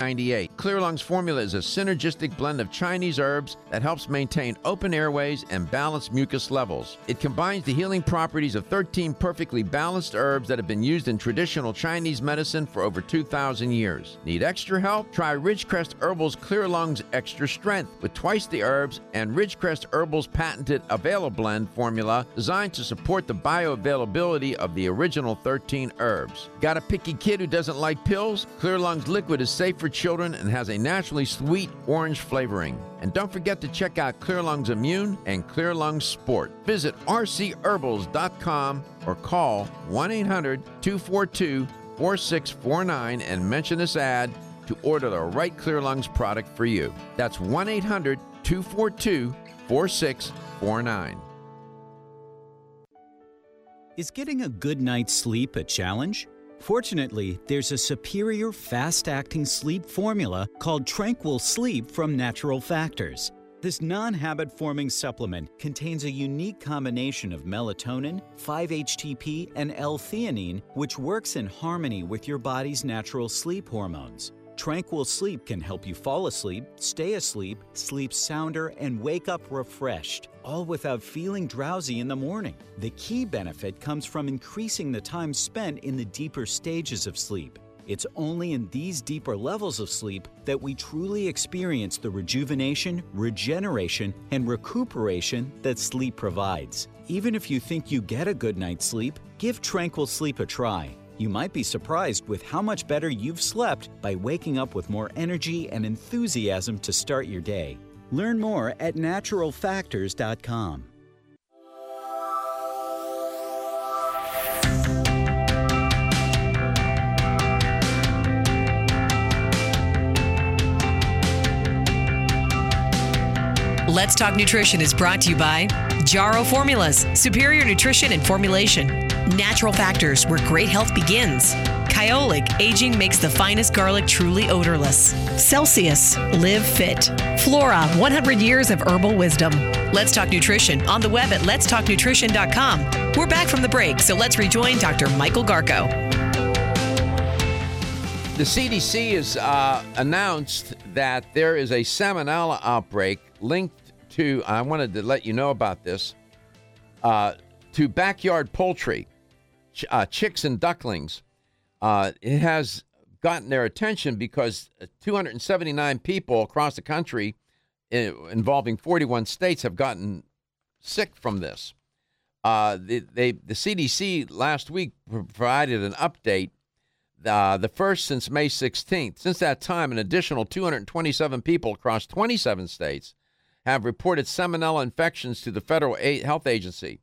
98. 0.00 0.56
Clear 0.56 0.80
Lungs 0.80 1.00
formula 1.00 1.40
is 1.40 1.54
a 1.54 1.58
synergistic 1.58 2.36
blend 2.36 2.60
of 2.60 2.70
Chinese 2.70 3.18
herbs 3.18 3.56
that 3.70 3.82
helps 3.82 4.08
maintain 4.08 4.56
open 4.64 4.94
airways 4.94 5.44
and 5.50 5.68
balance 5.70 6.12
mucus 6.12 6.52
levels. 6.52 6.98
It 7.08 7.18
combines 7.18 7.64
the 7.64 7.74
healing 7.74 8.02
properties 8.02 8.54
of 8.54 8.66
13 8.66 9.12
perfectly 9.14 9.64
balanced 9.64 10.14
herbs 10.14 10.48
that 10.48 10.58
have 10.58 10.68
been 10.68 10.84
used 10.84 11.08
in 11.08 11.18
traditional 11.18 11.72
Chinese 11.72 12.22
medicine 12.22 12.64
for 12.64 12.82
over 12.82 13.00
2,000 13.00 13.72
years. 13.72 14.18
Need 14.24 14.44
extra 14.44 14.80
help? 14.80 15.10
Try 15.12 15.34
Ridgecrest 15.34 16.00
Herbal's 16.00 16.36
Clear 16.36 16.68
Lungs 16.68 17.02
Extra 17.12 17.48
Strength 17.48 18.00
with 18.00 18.14
twice 18.14 18.46
the 18.46 18.62
herbs 18.62 19.00
and 19.14 19.34
Ridgecrest 19.34 19.86
Herbal's 19.92 20.28
patented 20.28 20.82
Avail 20.90 21.28
Blend 21.28 21.68
formula 21.70 22.24
designed 22.36 22.72
to 22.74 22.84
support 22.84 23.26
the 23.26 23.34
bioavailability 23.34 24.54
of 24.54 24.74
the 24.76 24.88
original 24.88 25.34
13 25.34 25.92
herbs. 25.98 26.50
Got 26.60 26.76
a 26.76 26.80
picky 26.80 27.14
kid 27.14 27.40
who 27.40 27.48
doesn't 27.48 27.76
like 27.76 28.04
pills? 28.04 28.46
Clear 28.60 28.78
Lungs 28.78 29.08
Liquid 29.08 29.40
is 29.40 29.50
safe 29.50 29.76
for 29.76 29.87
children 29.88 30.34
and 30.34 30.50
has 30.50 30.68
a 30.68 30.78
naturally 30.78 31.24
sweet 31.24 31.70
orange 31.86 32.20
flavoring. 32.20 32.80
And 33.00 33.12
don't 33.12 33.32
forget 33.32 33.60
to 33.60 33.68
check 33.68 33.98
out 33.98 34.20
Clear 34.20 34.42
Lungs 34.42 34.70
Immune 34.70 35.18
and 35.26 35.46
Clear 35.46 35.74
Lungs 35.74 36.04
Sport. 36.04 36.52
Visit 36.64 36.98
rcherbals.com 37.06 38.84
or 39.06 39.14
call 39.14 39.64
1 39.66 40.10
800 40.10 40.64
242 40.82 41.66
4649 41.96 43.20
and 43.22 43.48
mention 43.48 43.78
this 43.78 43.96
ad 43.96 44.30
to 44.66 44.76
order 44.82 45.10
the 45.10 45.20
right 45.20 45.56
Clear 45.56 45.80
Lungs 45.80 46.06
product 46.06 46.48
for 46.56 46.66
you. 46.66 46.92
That's 47.16 47.40
1 47.40 47.68
800 47.68 48.18
242 48.42 49.34
4649. 49.66 51.20
Is 53.96 54.12
getting 54.12 54.42
a 54.42 54.48
good 54.48 54.80
night's 54.80 55.12
sleep 55.12 55.56
a 55.56 55.64
challenge? 55.64 56.28
Fortunately, 56.60 57.38
there's 57.46 57.72
a 57.72 57.78
superior 57.78 58.52
fast 58.52 59.08
acting 59.08 59.44
sleep 59.44 59.86
formula 59.86 60.48
called 60.58 60.86
Tranquil 60.86 61.38
Sleep 61.38 61.90
from 61.90 62.16
Natural 62.16 62.60
Factors. 62.60 63.32
This 63.60 63.80
non 63.80 64.14
habit 64.14 64.56
forming 64.56 64.88
supplement 64.88 65.50
contains 65.58 66.04
a 66.04 66.10
unique 66.10 66.60
combination 66.60 67.32
of 67.32 67.44
melatonin, 67.44 68.20
5 68.36 68.70
HTP, 68.70 69.50
and 69.56 69.74
L 69.76 69.98
theanine, 69.98 70.62
which 70.74 70.98
works 70.98 71.34
in 71.34 71.46
harmony 71.46 72.04
with 72.04 72.28
your 72.28 72.38
body's 72.38 72.84
natural 72.84 73.28
sleep 73.28 73.68
hormones. 73.68 74.32
Tranquil 74.58 75.04
Sleep 75.04 75.46
can 75.46 75.60
help 75.60 75.86
you 75.86 75.94
fall 75.94 76.26
asleep, 76.26 76.64
stay 76.74 77.14
asleep, 77.14 77.58
sleep 77.74 78.12
sounder, 78.12 78.74
and 78.78 79.00
wake 79.00 79.28
up 79.28 79.40
refreshed, 79.50 80.30
all 80.44 80.64
without 80.64 81.00
feeling 81.00 81.46
drowsy 81.46 82.00
in 82.00 82.08
the 82.08 82.16
morning. 82.16 82.56
The 82.78 82.90
key 82.90 83.24
benefit 83.24 83.80
comes 83.80 84.04
from 84.04 84.26
increasing 84.26 84.90
the 84.90 85.00
time 85.00 85.32
spent 85.32 85.78
in 85.84 85.96
the 85.96 86.06
deeper 86.06 86.44
stages 86.44 87.06
of 87.06 87.16
sleep. 87.16 87.60
It's 87.86 88.04
only 88.16 88.52
in 88.52 88.68
these 88.70 89.00
deeper 89.00 89.36
levels 89.36 89.78
of 89.78 89.88
sleep 89.88 90.26
that 90.44 90.60
we 90.60 90.74
truly 90.74 91.28
experience 91.28 91.96
the 91.96 92.10
rejuvenation, 92.10 93.04
regeneration, 93.12 94.12
and 94.32 94.48
recuperation 94.48 95.52
that 95.62 95.78
sleep 95.78 96.16
provides. 96.16 96.88
Even 97.06 97.36
if 97.36 97.48
you 97.48 97.60
think 97.60 97.92
you 97.92 98.02
get 98.02 98.26
a 98.26 98.34
good 98.34 98.58
night's 98.58 98.84
sleep, 98.84 99.20
give 99.38 99.60
Tranquil 99.62 100.08
Sleep 100.08 100.40
a 100.40 100.46
try. 100.46 100.96
You 101.18 101.28
might 101.28 101.52
be 101.52 101.64
surprised 101.64 102.28
with 102.28 102.42
how 102.44 102.62
much 102.62 102.86
better 102.86 103.10
you've 103.10 103.42
slept 103.42 103.90
by 104.00 104.14
waking 104.14 104.56
up 104.56 104.76
with 104.76 104.88
more 104.88 105.10
energy 105.16 105.68
and 105.70 105.84
enthusiasm 105.84 106.78
to 106.78 106.92
start 106.92 107.26
your 107.26 107.40
day. 107.40 107.76
Learn 108.12 108.38
more 108.38 108.74
at 108.78 108.94
naturalfactors.com. 108.94 110.84
Let's 123.88 124.14
Talk 124.14 124.36
Nutrition 124.36 124.80
is 124.80 124.94
brought 124.94 125.22
to 125.22 125.30
you 125.30 125.36
by 125.36 125.66
Jarrow 126.04 126.44
Formulas, 126.44 127.04
superior 127.14 127.64
nutrition 127.64 128.12
and 128.12 128.24
formulation. 128.24 129.07
Natural 129.36 129.72
factors 129.74 130.26
where 130.26 130.38
great 130.46 130.68
health 130.68 130.94
begins. 130.94 131.54
Kyolic, 131.88 132.46
Wakunaga 132.46 132.96
makes 132.96 133.18
the 133.18 133.28
finest 133.28 133.74
garlic 133.74 134.06
truly 134.06 134.48
odorless. 134.48 135.10
Celsius, 135.36 136.16
live 136.16 136.64
fit. 136.64 137.10
Flora, 137.40 137.86
100 137.96 138.40
years 138.40 138.70
of 138.70 138.80
herbal 138.80 139.16
wisdom. 139.16 139.52
Let's 139.92 140.12
Talk 140.12 140.30
Nutrition 140.30 140.80
on 140.88 141.00
the 141.00 141.08
web 141.08 141.32
at 141.32 141.42
letstalknutrition.com. 141.42 143.12
We're 143.18 143.26
back 143.26 143.48
from 143.48 143.60
the 143.60 143.68
break, 143.68 144.00
so 144.00 144.14
let's 144.14 144.38
rejoin 144.38 144.78
Dr. 144.78 145.08
Michael 145.10 145.44
Garko. 145.44 145.88
The 148.36 148.44
CDC 148.44 149.12
has 149.12 149.36
uh, 149.36 149.82
announced 149.96 150.74
that 150.94 151.26
there 151.34 151.56
is 151.56 151.72
a 151.72 151.80
salmonella 151.80 152.60
outbreak 152.62 153.18
linked 153.40 153.92
to, 154.10 154.42
I 154.46 154.62
wanted 154.62 154.94
to 154.94 155.02
let 155.02 155.26
you 155.26 155.32
know 155.32 155.50
about 155.50 155.82
this, 155.84 156.14
uh, 157.02 157.34
to 157.72 157.88
backyard 157.88 158.52
poultry, 158.52 159.06
ch- 159.78 159.84
uh, 159.90 160.06
chicks 160.06 160.44
and 160.44 160.58
ducklings. 160.60 161.22
Uh, 161.80 162.12
it 162.20 162.38
has 162.40 162.84
gotten 163.20 163.48
their 163.48 163.64
attention 163.64 164.16
because 164.16 164.70
279 165.00 165.98
people 166.00 166.42
across 166.42 166.76
the 166.76 166.82
country, 166.82 167.36
i- 167.92 168.12
involving 168.30 168.76
41 168.76 169.26
states, 169.26 169.62
have 169.62 169.76
gotten 169.76 170.24
sick 170.80 171.12
from 171.16 171.38
this. 171.38 171.74
Uh, 172.44 172.76
the, 172.80 173.00
they, 173.00 173.32
the 173.32 173.54
CDC 173.54 174.30
last 174.30 174.70
week 174.70 174.92
provided 175.10 175.82
an 175.82 175.92
update, 175.94 176.50
uh, 177.26 177.56
the 177.56 177.68
first 177.68 178.04
since 178.04 178.30
May 178.30 178.48
16th. 178.48 179.18
Since 179.18 179.38
that 179.40 179.60
time, 179.60 179.90
an 179.92 179.98
additional 179.98 180.44
227 180.44 181.42
people 181.42 181.72
across 181.74 182.06
27 182.06 182.68
states 182.68 183.14
have 183.66 183.84
reported 183.84 184.26
salmonella 184.26 184.82
infections 184.82 185.40
to 185.42 185.50
the 185.50 185.60
federal 185.60 185.94
health 185.96 186.46
agency. 186.46 187.00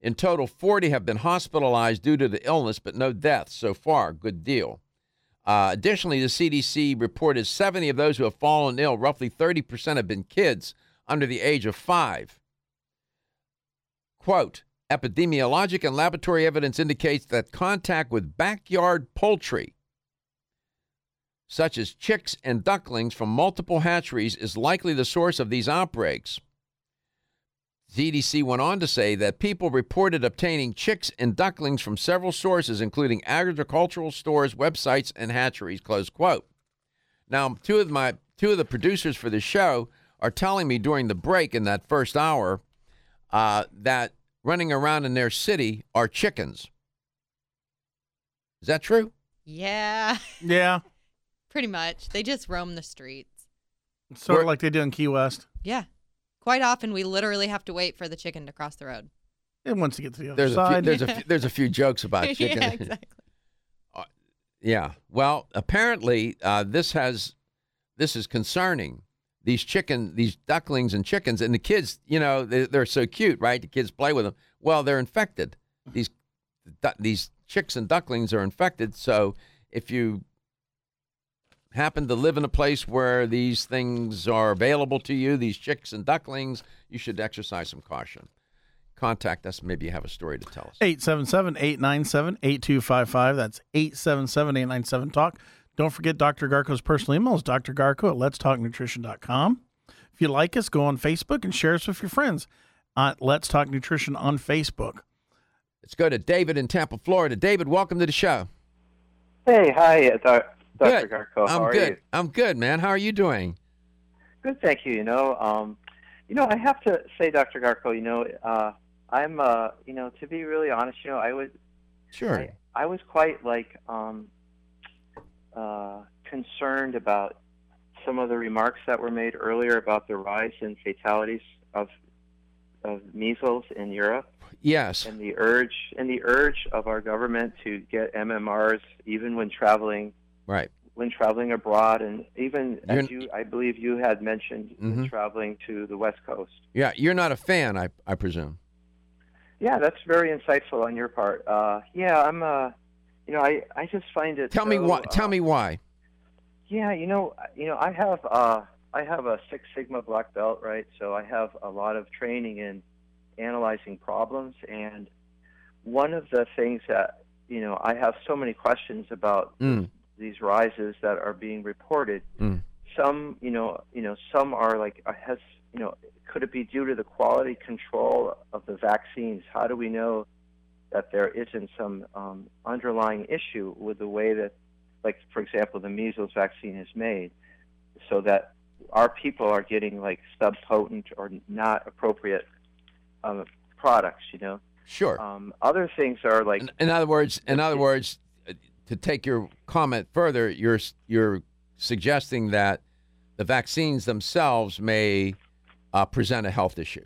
In 0.00 0.14
total, 0.14 0.46
40 0.46 0.90
have 0.90 1.04
been 1.04 1.18
hospitalized 1.18 2.02
due 2.02 2.16
to 2.16 2.28
the 2.28 2.44
illness, 2.46 2.78
but 2.78 2.94
no 2.94 3.12
deaths 3.12 3.54
so 3.54 3.74
far. 3.74 4.12
Good 4.12 4.44
deal. 4.44 4.80
Uh, 5.44 5.70
additionally, 5.72 6.20
the 6.20 6.26
CDC 6.26 7.00
reported 7.00 7.46
70 7.46 7.88
of 7.88 7.96
those 7.96 8.18
who 8.18 8.24
have 8.24 8.34
fallen 8.34 8.78
ill, 8.78 8.98
roughly 8.98 9.30
30% 9.30 9.96
have 9.96 10.06
been 10.06 10.22
kids 10.24 10.74
under 11.08 11.26
the 11.26 11.40
age 11.40 11.66
of 11.66 11.74
five. 11.74 12.38
Quote 14.20 14.62
Epidemiologic 14.90 15.84
and 15.84 15.96
laboratory 15.96 16.46
evidence 16.46 16.78
indicates 16.78 17.26
that 17.26 17.50
contact 17.52 18.10
with 18.10 18.36
backyard 18.36 19.12
poultry, 19.14 19.74
such 21.46 21.76
as 21.76 21.94
chicks 21.94 22.36
and 22.44 22.64
ducklings 22.64 23.14
from 23.14 23.28
multiple 23.28 23.80
hatcheries, 23.80 24.36
is 24.36 24.56
likely 24.56 24.94
the 24.94 25.04
source 25.04 25.40
of 25.40 25.50
these 25.50 25.68
outbreaks. 25.68 26.40
CDC 27.94 28.42
went 28.42 28.60
on 28.60 28.80
to 28.80 28.86
say 28.86 29.14
that 29.14 29.38
people 29.38 29.70
reported 29.70 30.22
obtaining 30.22 30.74
chicks 30.74 31.10
and 31.18 31.34
ducklings 31.34 31.80
from 31.80 31.96
several 31.96 32.32
sources, 32.32 32.80
including 32.80 33.22
agricultural 33.24 34.10
stores, 34.10 34.54
websites, 34.54 35.10
and 35.16 35.32
hatcheries. 35.32 35.80
Close 35.80 36.10
quote. 36.10 36.46
Now, 37.30 37.56
two 37.62 37.78
of 37.78 37.90
my 37.90 38.14
two 38.36 38.50
of 38.52 38.58
the 38.58 38.64
producers 38.64 39.16
for 39.16 39.30
the 39.30 39.40
show 39.40 39.88
are 40.20 40.30
telling 40.30 40.68
me 40.68 40.78
during 40.78 41.08
the 41.08 41.14
break 41.14 41.54
in 41.54 41.64
that 41.64 41.88
first 41.88 42.16
hour 42.16 42.60
uh, 43.32 43.64
that 43.72 44.12
running 44.44 44.72
around 44.72 45.04
in 45.04 45.14
their 45.14 45.30
city 45.30 45.84
are 45.94 46.08
chickens. 46.08 46.68
Is 48.60 48.68
that 48.68 48.82
true? 48.82 49.12
Yeah. 49.44 50.18
Yeah. 50.40 50.80
Pretty 51.50 51.68
much. 51.68 52.10
They 52.10 52.22
just 52.22 52.48
roam 52.48 52.74
the 52.74 52.82
streets. 52.82 53.46
Sort 54.14 54.40
of 54.40 54.46
like 54.46 54.60
they 54.60 54.70
do 54.70 54.82
in 54.82 54.90
Key 54.90 55.08
West. 55.08 55.46
Yeah. 55.62 55.84
Quite 56.40 56.62
often, 56.62 56.92
we 56.92 57.04
literally 57.04 57.48
have 57.48 57.64
to 57.66 57.74
wait 57.74 57.96
for 57.98 58.08
the 58.08 58.16
chicken 58.16 58.46
to 58.46 58.52
cross 58.52 58.76
the 58.76 58.86
road. 58.86 59.10
It 59.64 59.76
wants 59.76 59.96
to 59.96 60.02
get 60.02 60.14
to 60.14 60.20
the 60.20 60.30
other 60.30 60.36
There's 60.36 60.56
a 60.56 60.66
few, 60.66 60.74
side. 60.74 60.84
there's 60.84 61.02
a 61.02 61.06
few, 61.14 61.24
there's 61.26 61.44
a 61.44 61.50
few 61.50 61.68
jokes 61.68 62.04
about 62.04 62.26
chicken. 62.34 62.62
yeah, 62.62 62.72
exactly. 62.72 63.08
Yeah. 64.60 64.94
Well, 65.08 65.48
apparently 65.54 66.36
uh, 66.42 66.64
this 66.66 66.90
has 66.92 67.36
this 67.96 68.16
is 68.16 68.26
concerning. 68.26 69.02
These 69.44 69.62
chicken, 69.62 70.16
these 70.16 70.34
ducklings 70.34 70.92
and 70.94 71.04
chickens, 71.04 71.40
and 71.40 71.54
the 71.54 71.60
kids. 71.60 72.00
You 72.06 72.18
know, 72.18 72.44
they, 72.44 72.66
they're 72.66 72.84
so 72.84 73.06
cute, 73.06 73.40
right? 73.40 73.62
The 73.62 73.68
kids 73.68 73.92
play 73.92 74.12
with 74.12 74.24
them. 74.24 74.34
Well, 74.60 74.82
they're 74.82 74.98
infected. 74.98 75.56
These 75.90 76.10
du- 76.82 76.94
these 76.98 77.30
chicks 77.46 77.76
and 77.76 77.86
ducklings 77.86 78.34
are 78.34 78.42
infected. 78.42 78.96
So 78.96 79.36
if 79.70 79.92
you 79.92 80.24
happen 81.72 82.08
to 82.08 82.14
live 82.14 82.36
in 82.36 82.44
a 82.44 82.48
place 82.48 82.88
where 82.88 83.26
these 83.26 83.64
things 83.64 84.26
are 84.26 84.50
available 84.50 84.98
to 85.00 85.14
you, 85.14 85.36
these 85.36 85.56
chicks 85.56 85.92
and 85.92 86.04
ducklings, 86.04 86.62
you 86.88 86.98
should 86.98 87.20
exercise 87.20 87.68
some 87.68 87.82
caution. 87.82 88.28
Contact 88.96 89.46
us. 89.46 89.62
Maybe 89.62 89.86
you 89.86 89.92
have 89.92 90.04
a 90.04 90.08
story 90.08 90.38
to 90.38 90.46
tell 90.46 90.64
us. 90.70 90.76
877 90.80 91.56
897 91.56 92.38
8255. 92.42 93.36
That's 93.36 93.60
877 93.74 94.56
897 94.56 95.10
Talk. 95.10 95.38
Don't 95.76 95.90
forget 95.90 96.18
Dr. 96.18 96.48
Garko's 96.48 96.80
personal 96.80 97.14
email 97.20 97.36
is 97.36 97.42
drgarko 97.44 98.10
at 98.10 98.16
letstalknutrition.com. 98.16 99.60
If 100.12 100.20
you 100.20 100.26
like 100.28 100.56
us, 100.56 100.68
go 100.68 100.84
on 100.84 100.98
Facebook 100.98 101.44
and 101.44 101.54
share 101.54 101.74
us 101.74 101.86
with 101.86 102.02
your 102.02 102.08
friends 102.08 102.48
at 102.96 103.22
Let's 103.22 103.46
Talk 103.46 103.68
Nutrition 103.68 104.16
on 104.16 104.36
Facebook. 104.38 105.00
Let's 105.84 105.94
go 105.94 106.08
to 106.08 106.18
David 106.18 106.58
in 106.58 106.66
Tampa, 106.66 106.98
Florida. 106.98 107.36
David, 107.36 107.68
welcome 107.68 108.00
to 108.00 108.06
the 108.06 108.10
show. 108.10 108.48
Hey, 109.46 109.70
hi, 109.70 110.08
uh, 110.10 110.16
Doc- 110.16 110.57
Dr. 110.78 111.06
Good. 111.06 111.10
Garko. 111.10 111.48
How 111.48 111.56
I'm 111.56 111.62
are 111.62 111.72
good. 111.72 111.88
you? 111.90 111.96
I'm 112.12 112.28
good, 112.28 112.56
man. 112.56 112.80
How 112.80 112.88
are 112.88 112.98
you 112.98 113.12
doing? 113.12 113.56
Good, 114.42 114.60
thank 114.60 114.86
you. 114.86 114.92
You 114.94 115.04
know, 115.04 115.36
um, 115.36 115.76
you 116.28 116.34
know, 116.34 116.46
I 116.48 116.56
have 116.56 116.80
to 116.82 117.02
say, 117.18 117.30
Dr. 117.30 117.60
Garko, 117.60 117.94
you 117.94 118.00
know, 118.02 118.24
uh, 118.42 118.72
I'm, 119.10 119.40
uh, 119.40 119.68
you 119.86 119.94
know, 119.94 120.10
to 120.20 120.26
be 120.26 120.44
really 120.44 120.70
honest, 120.70 120.98
you 121.04 121.10
know, 121.10 121.18
I 121.18 121.32
was, 121.32 121.48
Sure. 122.10 122.38
I, 122.38 122.50
I 122.74 122.86
was 122.86 123.00
quite 123.08 123.44
like 123.44 123.76
um, 123.88 124.28
uh, 125.54 126.00
concerned 126.24 126.94
about 126.94 127.36
some 128.06 128.18
of 128.18 128.28
the 128.28 128.38
remarks 128.38 128.80
that 128.86 129.00
were 129.00 129.10
made 129.10 129.34
earlier 129.38 129.76
about 129.76 130.08
the 130.08 130.16
rise 130.16 130.52
in 130.60 130.76
fatalities 130.82 131.42
of 131.74 131.88
of 132.84 133.02
measles 133.12 133.64
in 133.76 133.90
Europe. 133.90 134.30
Yes. 134.62 135.04
And 135.04 135.20
the 135.20 135.36
urge 135.36 135.74
and 135.98 136.08
the 136.08 136.22
urge 136.22 136.66
of 136.72 136.86
our 136.86 137.00
government 137.00 137.52
to 137.64 137.80
get 137.90 138.14
MMRs 138.14 138.80
even 139.04 139.36
when 139.36 139.50
traveling 139.50 140.12
Right. 140.48 140.70
when 140.94 141.10
traveling 141.12 141.52
abroad 141.52 142.02
and 142.02 142.24
even 142.36 142.80
as 142.88 143.08
You're- 143.08 143.24
you 143.26 143.30
I 143.32 143.44
believe 143.44 143.78
you 143.78 143.98
had 143.98 144.20
mentioned 144.20 144.74
Mhm. 144.82 145.08
traveling 145.08 145.56
to 145.68 145.86
the 145.86 145.96
West 145.96 146.18
Coast. 146.26 146.50
Yeah, 146.74 146.90
you're 146.96 147.14
not 147.14 147.30
a 147.30 147.36
fan, 147.36 147.76
I 147.78 147.90
I 148.04 148.16
presume. 148.16 148.58
Yeah, 149.60 149.78
that's 149.78 150.02
very 150.06 150.30
insightful 150.36 150.84
on 150.84 150.96
your 150.96 151.06
part. 151.08 151.46
Uh, 151.46 151.82
yeah, 151.94 152.20
I'm 152.22 152.42
uh 152.42 152.72
you 153.28 153.34
know, 153.34 153.42
I, 153.42 153.62
I 153.76 153.86
just 153.86 154.06
find 154.12 154.38
it 154.38 154.50
Tell 154.50 154.64
me 154.66 154.78
why. 154.78 154.98
uh, 155.00 155.02
Tell 155.02 155.28
me 155.28 155.38
why. 155.38 155.78
Yeah, 156.66 156.92
you 156.92 157.06
know, 157.06 157.34
you 157.54 157.66
know, 157.66 157.76
I 157.78 157.92
have 157.92 158.20
uh, 158.28 158.62
I 158.94 159.04
have 159.04 159.26
a 159.26 159.38
Six 159.50 159.62
Sigma 159.74 160.00
black 160.02 160.32
belt, 160.34 160.60
right? 160.62 160.86
So 160.98 161.14
I 161.14 161.22
have 161.24 161.50
a 161.62 161.68
lot 161.70 161.94
of 161.96 162.10
training 162.10 162.56
in 162.58 162.82
analyzing 163.36 163.98
problems, 163.98 164.54
and 164.68 165.08
one 165.84 166.12
of 166.14 166.28
the 166.30 166.46
things 166.56 166.80
that 166.88 167.22
you 167.48 167.60
know 167.60 167.78
I 167.80 167.94
have 167.94 168.14
so 168.26 168.34
many 168.34 168.54
questions 168.54 169.06
about 169.10 169.56
Mm. 169.60 169.90
These 170.18 170.40
rises 170.40 170.94
that 171.00 171.18
are 171.18 171.32
being 171.32 171.62
reported. 171.62 172.22
Mm. 172.40 172.62
Some, 172.96 173.36
you 173.40 173.50
know, 173.50 173.82
you 173.92 174.02
know, 174.02 174.16
some 174.32 174.54
are 174.54 174.78
like 174.78 175.02
uh, 175.06 175.12
has 175.26 175.38
you 175.72 175.80
know, 175.80 175.96
could 176.26 176.42
it 176.42 176.52
be 176.52 176.64
due 176.64 176.86
to 176.86 176.94
the 176.94 177.04
quality 177.04 177.54
control 177.54 178.36
of 178.52 178.64
the 178.66 178.76
vaccines? 178.76 179.42
How 179.52 179.66
do 179.66 179.76
we 179.76 179.88
know 179.88 180.26
that 180.90 181.12
there 181.12 181.28
isn't 181.28 181.70
some 181.76 182.06
um, 182.14 182.46
underlying 182.64 183.26
issue 183.28 183.74
with 183.78 183.98
the 183.98 184.08
way 184.08 184.32
that, 184.34 184.52
like, 185.04 185.18
for 185.32 185.40
example, 185.40 185.80
the 185.80 185.90
measles 185.90 186.30
vaccine 186.34 186.76
is 186.76 186.88
made, 186.94 187.30
so 188.08 188.20
that 188.22 188.52
our 188.90 189.08
people 189.08 189.46
are 189.46 189.62
getting 189.62 190.00
like 190.00 190.20
subpotent 190.40 191.04
or 191.16 191.30
not 191.48 191.86
appropriate 191.86 192.46
um, 193.24 193.44
products, 193.76 194.22
you 194.32 194.38
know? 194.38 194.60
Sure. 194.86 195.20
Um, 195.20 195.52
other 195.60 195.90
things 195.94 196.20
are 196.24 196.44
like, 196.44 196.62
In, 196.62 196.70
in 196.78 196.88
other 196.88 197.06
words, 197.06 197.42
in 197.46 197.60
other 197.60 197.76
words, 197.76 198.18
to 198.88 198.96
take 198.96 199.26
your 199.26 199.48
comment 199.66 200.08
further, 200.12 200.48
you're 200.50 200.80
you're 201.06 201.42
suggesting 201.76 202.50
that 202.50 202.80
the 203.36 203.44
vaccines 203.44 204.04
themselves 204.04 204.80
may 204.80 205.34
uh, 205.92 206.04
present 206.06 206.46
a 206.46 206.50
health 206.50 206.78
issue. 206.78 207.04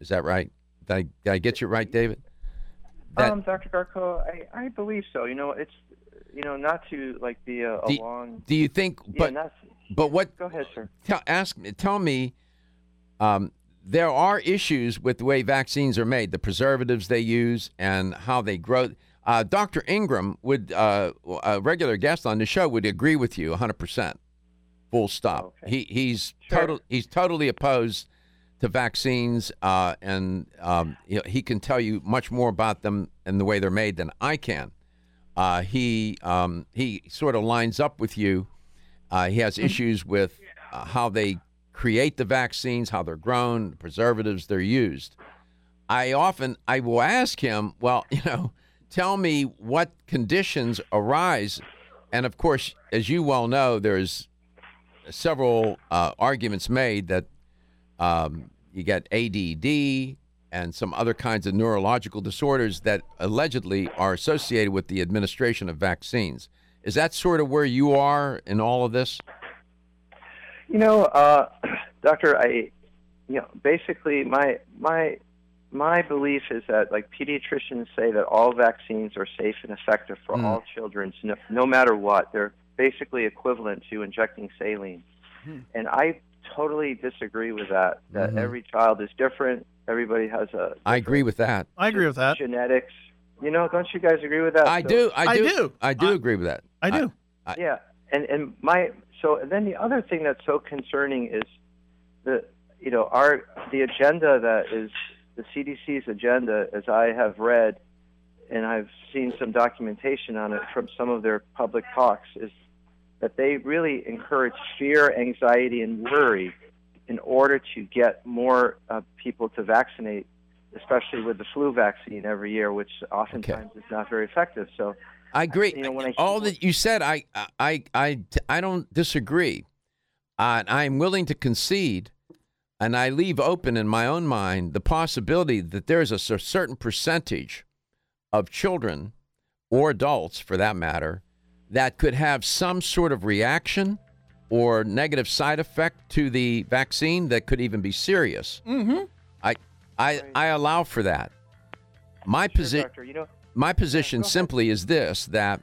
Is 0.00 0.08
that 0.08 0.24
right? 0.24 0.50
Did 0.86 0.94
I, 0.94 1.02
did 1.24 1.30
I 1.30 1.38
get 1.38 1.60
you 1.60 1.66
right, 1.68 1.90
David? 1.90 2.20
That- 3.16 3.30
um, 3.32 3.42
Dr. 3.42 3.68
Garko, 3.68 4.22
I, 4.26 4.64
I 4.64 4.68
believe 4.68 5.04
so. 5.12 5.24
You 5.24 5.34
know, 5.34 5.52
it's, 5.52 5.70
you 6.34 6.42
know, 6.42 6.56
not 6.56 6.82
to 6.90 7.16
like 7.22 7.42
be 7.44 7.60
a, 7.62 7.78
a 7.78 7.86
do, 7.86 7.98
long. 8.00 8.42
do 8.46 8.54
you 8.54 8.68
think? 8.68 8.98
But 9.16 9.32
not- 9.32 9.52
but 9.94 10.10
what? 10.10 10.36
Go 10.36 10.46
ahead, 10.46 10.66
sir. 10.74 10.88
Tell, 11.04 11.22
ask 11.26 11.56
me. 11.56 11.72
Tell 11.72 11.98
me. 11.98 12.34
Um, 13.20 13.52
there 13.86 14.08
are 14.10 14.40
issues 14.40 14.98
with 14.98 15.18
the 15.18 15.26
way 15.26 15.42
vaccines 15.42 15.98
are 15.98 16.06
made, 16.06 16.32
the 16.32 16.38
preservatives 16.38 17.08
they 17.08 17.18
use, 17.20 17.70
and 17.78 18.14
how 18.14 18.40
they 18.40 18.56
grow. 18.56 18.90
Uh, 19.26 19.42
Dr. 19.42 19.82
Ingram 19.88 20.36
would, 20.42 20.72
uh, 20.72 21.12
a 21.42 21.60
regular 21.60 21.96
guest 21.96 22.26
on 22.26 22.38
the 22.38 22.46
show, 22.46 22.68
would 22.68 22.84
agree 22.84 23.16
with 23.16 23.38
you 23.38 23.50
100 23.50 23.74
percent. 23.74 24.20
Full 24.90 25.08
stop. 25.08 25.54
He 25.66 25.86
he's 25.90 26.34
total 26.48 26.80
he's 26.88 27.06
totally 27.06 27.48
opposed 27.48 28.08
to 28.60 28.68
vaccines, 28.68 29.50
uh, 29.60 29.96
and 30.00 30.46
um, 30.60 30.96
you 31.08 31.16
know, 31.16 31.22
he 31.26 31.42
can 31.42 31.58
tell 31.58 31.80
you 31.80 32.00
much 32.04 32.30
more 32.30 32.48
about 32.48 32.82
them 32.82 33.10
and 33.26 33.40
the 33.40 33.44
way 33.44 33.58
they're 33.58 33.70
made 33.70 33.96
than 33.96 34.10
I 34.20 34.36
can. 34.36 34.70
Uh, 35.36 35.62
he 35.62 36.16
um, 36.22 36.66
he 36.72 37.02
sort 37.08 37.34
of 37.34 37.42
lines 37.42 37.80
up 37.80 37.98
with 37.98 38.16
you. 38.16 38.46
Uh, 39.10 39.28
he 39.28 39.40
has 39.40 39.58
issues 39.58 40.04
with 40.06 40.40
uh, 40.72 40.84
how 40.84 41.08
they 41.08 41.38
create 41.72 42.16
the 42.16 42.24
vaccines, 42.24 42.90
how 42.90 43.02
they're 43.02 43.16
grown, 43.16 43.70
the 43.70 43.76
preservatives 43.76 44.46
they're 44.46 44.60
used. 44.60 45.16
I 45.88 46.12
often 46.12 46.56
I 46.68 46.80
will 46.80 47.02
ask 47.02 47.40
him, 47.40 47.74
well, 47.80 48.06
you 48.10 48.22
know, 48.24 48.52
tell 48.94 49.16
me 49.16 49.42
what 49.42 49.90
conditions 50.06 50.80
arise, 50.92 51.60
and 52.12 52.24
of 52.24 52.36
course, 52.38 52.76
as 52.92 53.08
you 53.08 53.24
well 53.24 53.48
know, 53.48 53.80
there's 53.80 54.28
several 55.10 55.80
uh, 55.90 56.12
arguments 56.16 56.68
made 56.70 57.08
that 57.08 57.24
um, 57.98 58.50
you 58.72 58.84
get 58.84 59.08
ADD 59.10 60.16
and 60.52 60.72
some 60.72 60.94
other 60.94 61.12
kinds 61.12 61.44
of 61.44 61.54
neurological 61.54 62.20
disorders 62.20 62.80
that 62.82 63.02
allegedly 63.18 63.88
are 63.98 64.12
associated 64.12 64.72
with 64.72 64.86
the 64.86 65.00
administration 65.00 65.68
of 65.68 65.76
vaccines. 65.76 66.48
Is 66.84 66.94
that 66.94 67.12
sort 67.12 67.40
of 67.40 67.50
where 67.50 67.64
you 67.64 67.96
are 67.96 68.40
in 68.46 68.60
all 68.60 68.84
of 68.84 68.92
this? 68.92 69.18
You 70.68 70.78
know, 70.78 71.06
uh, 71.06 71.48
Doctor, 72.02 72.38
I, 72.38 72.70
you 73.28 73.40
know, 73.40 73.48
basically 73.64 74.22
my 74.22 74.60
my 74.78 75.18
my 75.74 76.00
belief 76.02 76.42
is 76.50 76.62
that 76.68 76.90
like 76.92 77.10
pediatricians 77.10 77.86
say 77.96 78.12
that 78.12 78.24
all 78.24 78.54
vaccines 78.54 79.12
are 79.16 79.26
safe 79.38 79.56
and 79.62 79.72
effective 79.72 80.16
for 80.24 80.36
Mm. 80.36 80.44
all 80.44 80.62
children, 80.74 81.12
no, 81.22 81.34
no 81.50 81.66
matter 81.66 81.94
what. 81.96 82.32
They're 82.32 82.54
basically 82.76 83.24
equivalent 83.24 83.82
to 83.90 84.02
injecting 84.02 84.48
saline. 84.58 85.02
Hmm. 85.44 85.58
And 85.74 85.88
I 85.88 86.20
totally 86.56 86.94
disagree 86.94 87.52
with 87.52 87.68
that. 87.70 88.00
That 88.12 88.30
Mhm. 88.30 88.38
every 88.38 88.62
child 88.62 89.00
is 89.02 89.10
different. 89.18 89.66
Everybody 89.88 90.28
has 90.28 90.48
a 90.54 90.74
I 90.86 90.96
agree 90.96 91.22
with 91.24 91.36
that. 91.38 91.66
I 91.76 91.88
agree 91.88 92.06
with 92.06 92.16
that. 92.16 92.36
genetics. 92.38 92.92
You 93.42 93.50
know, 93.50 93.66
don't 93.68 93.92
you 93.92 93.98
guys 94.00 94.22
agree 94.22 94.40
with 94.42 94.54
that? 94.54 94.68
I 94.68 94.80
So- 94.82 94.88
do. 94.88 95.10
I 95.14 95.24
I 95.26 95.36
do. 95.36 95.48
do. 95.48 95.72
I 95.82 95.92
do 95.94 96.06
I- 96.10 96.14
agree 96.14 96.36
with 96.36 96.46
that. 96.46 96.62
I 96.80 96.90
do. 96.90 97.12
I- 97.46 97.56
yeah, 97.58 97.78
and 98.12 98.24
and 98.26 98.54
my 98.62 98.90
so 99.20 99.36
and 99.38 99.50
then 99.50 99.64
the 99.64 99.76
other 99.76 100.00
thing 100.00 100.22
that's 100.22 100.44
so 100.46 100.58
concerning 100.60 101.26
is 101.28 101.42
the 102.24 102.44
you 102.80 102.90
know 102.90 103.04
our 103.10 103.44
the 103.72 103.82
agenda 103.82 104.38
that 104.40 104.72
is 104.72 104.90
the 105.36 105.44
CDC's 105.54 106.08
agenda, 106.08 106.68
as 106.72 106.84
I 106.88 107.06
have 107.06 107.38
read, 107.38 107.76
and 108.50 108.66
I've 108.66 108.88
seen 109.12 109.32
some 109.38 109.52
documentation 109.52 110.36
on 110.36 110.52
it 110.52 110.62
from 110.72 110.88
some 110.96 111.08
of 111.08 111.22
their 111.22 111.42
public 111.56 111.84
talks, 111.94 112.28
is 112.36 112.50
that 113.20 113.36
they 113.36 113.56
really 113.56 114.06
encourage 114.06 114.54
fear, 114.78 115.14
anxiety, 115.18 115.80
and 115.80 116.02
worry 116.02 116.54
in 117.08 117.18
order 117.20 117.60
to 117.74 117.82
get 117.82 118.24
more 118.24 118.78
uh, 118.88 119.00
people 119.16 119.48
to 119.50 119.62
vaccinate, 119.62 120.26
especially 120.76 121.22
with 121.22 121.38
the 121.38 121.44
flu 121.52 121.72
vaccine 121.72 122.24
every 122.24 122.52
year, 122.52 122.72
which 122.72 122.90
oftentimes 123.10 123.70
is 123.76 123.82
not 123.90 124.08
very 124.08 124.24
effective. 124.24 124.68
So. 124.76 124.94
I 125.32 125.42
agree. 125.42 125.72
You 125.76 125.82
know, 125.82 125.92
when 125.92 126.06
I 126.06 126.14
All 126.16 126.40
that 126.40 126.62
you 126.62 126.72
said, 126.72 127.02
I, 127.02 127.24
I, 127.58 127.82
I, 127.92 128.20
I 128.48 128.60
don't 128.60 128.92
disagree. 128.92 129.64
Uh, 130.38 130.62
I'm 130.66 130.98
willing 130.98 131.26
to 131.26 131.34
concede, 131.34 132.10
and 132.84 132.94
I 132.94 133.08
leave 133.08 133.40
open 133.40 133.78
in 133.78 133.88
my 133.88 134.06
own 134.06 134.26
mind 134.26 134.74
the 134.74 134.80
possibility 134.80 135.62
that 135.62 135.86
there's 135.86 136.12
a 136.12 136.18
certain 136.18 136.76
percentage 136.76 137.64
of 138.30 138.50
children 138.50 139.14
or 139.70 139.88
adults, 139.88 140.38
for 140.38 140.58
that 140.58 140.76
matter, 140.76 141.22
that 141.70 141.96
could 141.96 142.12
have 142.12 142.44
some 142.44 142.82
sort 142.82 143.10
of 143.10 143.24
reaction 143.24 143.98
or 144.50 144.84
negative 144.84 145.26
side 145.26 145.60
effect 145.60 146.10
to 146.10 146.28
the 146.28 146.64
vaccine 146.64 147.28
that 147.28 147.46
could 147.46 147.58
even 147.58 147.80
be 147.80 147.90
serious. 147.90 148.60
Mm-hmm. 148.66 149.04
I, 149.42 149.54
I, 149.98 150.20
I 150.34 150.46
allow 150.48 150.84
for 150.84 151.02
that. 151.04 151.32
My 152.26 152.48
Sure, 152.54 152.82
doctor. 152.82 153.02
You 153.02 153.14
know, 153.14 153.28
my 153.54 153.72
position 153.72 154.22
simply 154.24 154.68
is 154.68 154.84
this 154.84 155.24
that 155.26 155.62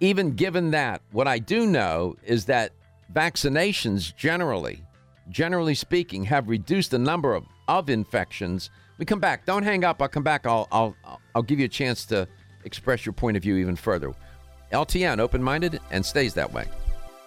even 0.00 0.32
given 0.32 0.72
that 0.72 1.00
what 1.12 1.28
i 1.28 1.38
do 1.38 1.66
know 1.66 2.16
is 2.24 2.46
that 2.46 2.72
vaccinations 3.12 4.14
generally 4.16 4.82
generally 5.28 5.74
speaking 5.74 6.24
have 6.24 6.48
reduced 6.48 6.90
the 6.90 6.98
number 6.98 7.34
of, 7.34 7.44
of 7.68 7.90
infections 7.90 8.70
we 8.98 9.04
come 9.04 9.20
back 9.20 9.44
don't 9.46 9.62
hang 9.62 9.84
up 9.84 10.00
i'll 10.00 10.08
come 10.08 10.22
back 10.22 10.46
I'll, 10.46 10.68
I'll 10.70 10.96
i'll 11.34 11.42
give 11.42 11.58
you 11.58 11.64
a 11.66 11.68
chance 11.68 12.04
to 12.06 12.28
express 12.64 13.04
your 13.04 13.12
point 13.12 13.36
of 13.36 13.42
view 13.42 13.56
even 13.56 13.76
further 13.76 14.12
ltn 14.72 15.18
open-minded 15.18 15.80
and 15.90 16.04
stays 16.04 16.34
that 16.34 16.52
way 16.52 16.66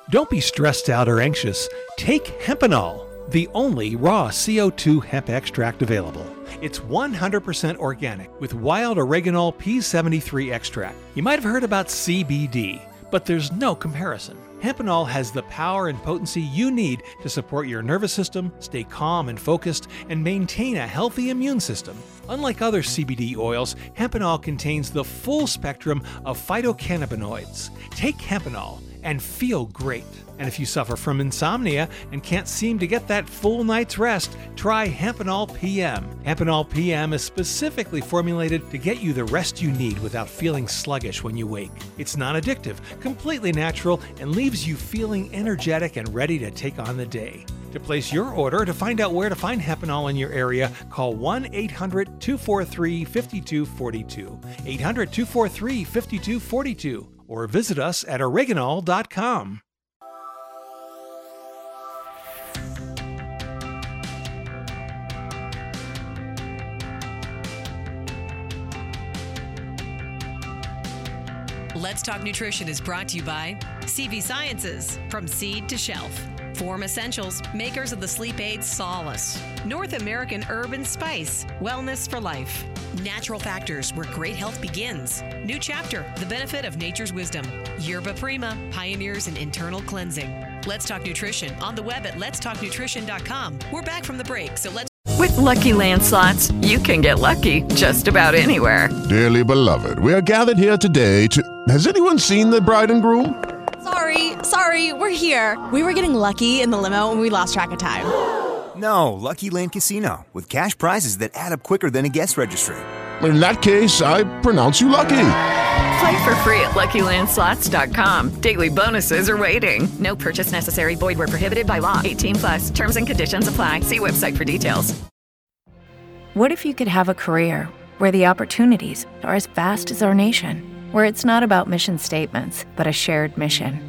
Don't 0.10 0.30
be 0.30 0.40
stressed 0.42 0.90
out 0.90 1.08
or 1.08 1.22
anxious. 1.22 1.70
Take 1.96 2.26
Hempanol, 2.42 3.06
the 3.30 3.48
only 3.54 3.96
raw 3.96 4.30
CO2 4.30 5.04
hemp 5.04 5.30
extract 5.30 5.84
available. 5.84 6.26
It's 6.64 6.80
100% 6.80 7.78
organic 7.78 8.42
with 8.42 8.56
wild 8.56 8.98
oreganol 8.98 9.54
P73 9.56 10.52
extract. 10.52 10.98
You 11.14 11.22
might 11.22 11.38
have 11.40 11.44
heard 11.44 11.64
about 11.64 11.90
CBD, 11.90 12.82
but 13.12 13.24
there's 13.26 13.52
no 13.52 13.76
comparison. 13.76 14.36
Hempanol 14.62 15.08
has 15.08 15.32
the 15.32 15.44
power 15.44 15.88
and 15.88 16.02
potency 16.04 16.42
you 16.42 16.70
need 16.70 17.04
to 17.22 17.30
support 17.30 17.68
your 17.68 17.82
nervous 17.82 18.12
system, 18.12 18.52
stay 18.60 18.84
calm 18.84 19.30
and 19.30 19.40
focused, 19.40 19.88
and 20.10 20.24
maintain 20.24 20.78
a 20.78 20.88
healthy 20.88 21.30
immune 21.30 21.60
system. 21.60 21.98
Unlike 22.28 22.62
other 22.62 22.82
CBD 22.82 23.38
oils, 23.38 23.76
Hempanol 23.98 24.42
contains 24.42 24.92
the 24.92 25.04
full 25.04 25.48
spectrum 25.48 26.04
of 26.26 26.38
phytocannabinoids. 26.38 27.70
Take 27.92 28.18
Hempanol 28.18 28.82
and 29.04 29.22
feel 29.22 29.66
great. 29.68 30.06
And 30.40 30.48
if 30.48 30.60
you 30.60 30.66
suffer 30.66 30.96
from 30.96 31.20
insomnia 31.20 31.90
and 32.12 32.24
can't 32.24 32.48
seem 32.48 32.80
to 32.80 32.88
get 32.88 33.08
that 33.08 33.28
full 33.28 33.64
night's 33.64 33.98
rest, 33.98 34.38
try 34.56 34.88
Hempanol 34.88 35.54
PM. 35.56 36.10
Hempanol 36.26 36.70
PM 36.70 37.14
is 37.14 37.22
specifically 37.22 38.02
formulated 38.02 38.70
to 38.72 38.78
get 38.78 39.02
you 39.02 39.12
the 39.12 39.26
rest 39.26 39.62
you 39.62 39.72
need 39.72 40.00
without 40.00 40.30
feeling 40.30 40.68
sluggish 40.68 41.24
when 41.24 41.36
you 41.36 41.46
wake. 41.46 41.72
It's 41.98 42.16
non 42.16 42.42
addictive, 42.42 42.78
completely 43.02 43.52
natural, 43.52 44.02
and 44.20 44.36
leaves 44.36 44.68
you 44.68 44.76
feeling 44.76 45.34
energetic 45.36 45.98
and 45.98 46.14
ready 46.14 46.40
to 46.40 46.52
take 46.52 46.80
on 46.80 46.96
the 46.96 47.06
day. 47.06 47.46
To 47.74 47.80
place 47.80 48.12
your 48.12 48.32
order 48.34 48.66
to 48.66 48.74
find 48.74 49.00
out 49.00 49.14
where 49.14 49.30
to 49.30 49.36
find 49.36 49.62
Hempanol 49.62 50.10
in 50.10 50.16
your 50.16 50.32
area, 50.32 50.72
call 50.90 51.14
1 51.14 51.50
800 51.54 52.20
243 52.20 53.06
5242. 53.06 54.40
800 54.66 55.12
243 55.12 55.84
5242 55.84 57.19
or 57.30 57.48
visit 57.48 57.80
us 57.80 58.04
at 58.06 58.20
oreganol.com. 58.20 59.62
Let's 71.76 72.02
Talk 72.02 72.24
Nutrition 72.24 72.68
is 72.68 72.82
brought 72.82 73.08
to 73.10 73.18
you 73.18 73.24
by 73.24 73.58
CV 73.84 74.22
Sciences, 74.22 75.00
from 75.08 75.28
seed 75.28 75.70
to 75.70 75.78
shelf. 75.78 76.39
Form 76.60 76.84
Essentials, 76.84 77.42
makers 77.54 77.94
of 77.94 78.02
the 78.02 78.08
sleep 78.08 78.42
aid 78.42 78.62
Solace. 78.62 79.42
North 79.64 79.94
American 79.94 80.42
Herb 80.42 80.76
& 80.76 80.84
Spice, 80.86 81.46
wellness 81.62 82.10
for 82.10 82.20
life. 82.20 82.66
Natural 83.02 83.40
Factors, 83.40 83.94
where 83.94 84.06
great 84.08 84.36
health 84.36 84.60
begins. 84.60 85.24
New 85.46 85.58
chapter, 85.58 86.06
the 86.18 86.26
benefit 86.26 86.66
of 86.66 86.76
nature's 86.76 87.14
wisdom. 87.14 87.46
Yerba 87.80 88.14
Prima, 88.14 88.58
pioneers 88.72 89.30
in 89.30 89.38
internal 89.38 89.80
cleansing. 89.84 90.60
Let's 90.68 90.86
Talk 90.86 91.06
Nutrition 91.06 91.56
on 91.62 91.76
the 91.76 91.82
web 91.82 92.06
at 92.06 92.16
letstalknutrition.com. 92.16 93.60
We're 93.72 93.82
back 93.82 94.04
from 94.04 94.18
the 94.18 94.26
break, 94.26 94.58
so 94.58 94.70
let's 94.70 94.90
With 95.18 95.38
Lucky 95.38 95.72
Land 95.72 96.04
slots, 96.04 96.52
you 96.60 96.80
can 96.80 97.00
get 97.00 97.20
lucky 97.20 97.62
just 97.74 98.10
about 98.10 98.36
anywhere. 98.36 98.90
Dearly 99.08 99.46
beloved, 99.46 100.00
we 100.00 100.14
are 100.14 100.22
gathered 100.22 100.58
here 100.58 100.76
today 100.76 101.26
to. 101.28 101.42
Has 101.70 101.88
anyone 101.88 102.20
seen 102.20 102.50
the 102.50 102.60
bride 102.60 102.92
and 102.92 103.02
groom? 103.02 103.42
Sorry, 103.82 104.29
sorry, 104.50 104.94
we're 104.94 105.10
here. 105.10 105.58
We 105.72 105.84
were 105.84 105.94
getting 105.94 106.14
lucky 106.14 106.62
in 106.62 106.70
the 106.70 106.78
limo 106.78 107.12
and 107.12 107.22
we 107.22 107.30
lost 107.30 107.54
track 107.54 107.72
of 107.72 107.80
time. 107.80 108.06
No, 108.76 109.14
Lucky 109.14 109.50
Land 109.50 109.74
Casino, 109.74 110.26
with 110.34 110.50
cash 110.50 110.78
prizes 110.78 111.18
that 111.20 111.32
add 111.36 111.52
up 111.52 111.64
quicker 111.64 111.90
than 111.90 112.06
a 112.06 112.10
guest 112.10 112.38
registry. 112.38 112.78
In 113.22 113.40
that 113.40 113.62
case, 113.62 114.02
I 114.02 114.24
pronounce 114.42 114.80
you 114.80 114.90
lucky. 114.90 115.26
Play 116.00 116.24
for 116.24 116.36
free 116.44 116.62
at 116.62 116.72
LuckyLandSlots.com. 116.72 118.40
Daily 118.42 118.70
bonuses 118.70 119.30
are 119.30 119.38
waiting. 119.38 119.90
No 120.00 120.16
purchase 120.16 120.52
necessary. 120.52 120.96
Void 120.96 121.18
where 121.18 121.28
prohibited 121.28 121.68
by 121.68 121.80
law. 121.80 122.02
18 122.04 122.36
plus. 122.36 122.70
Terms 122.70 122.96
and 122.96 123.06
conditions 123.06 123.48
apply. 123.50 123.82
See 123.82 124.00
website 124.00 124.38
for 124.38 124.46
details. 124.46 125.00
What 126.36 126.54
if 126.54 126.64
you 126.64 126.74
could 126.74 126.88
have 126.88 127.10
a 127.10 127.14
career 127.14 127.68
where 127.98 128.12
the 128.12 128.28
opportunities 128.28 129.06
are 129.24 129.36
as 129.36 129.48
vast 129.48 129.92
as 129.92 130.02
our 130.02 130.14
nation, 130.14 130.62
where 130.94 131.04
it's 131.04 131.26
not 131.26 131.44
about 131.44 131.68
mission 131.68 131.98
statements, 131.98 132.66
but 132.78 132.88
a 132.88 132.94
shared 132.94 133.38
mission? 133.38 133.89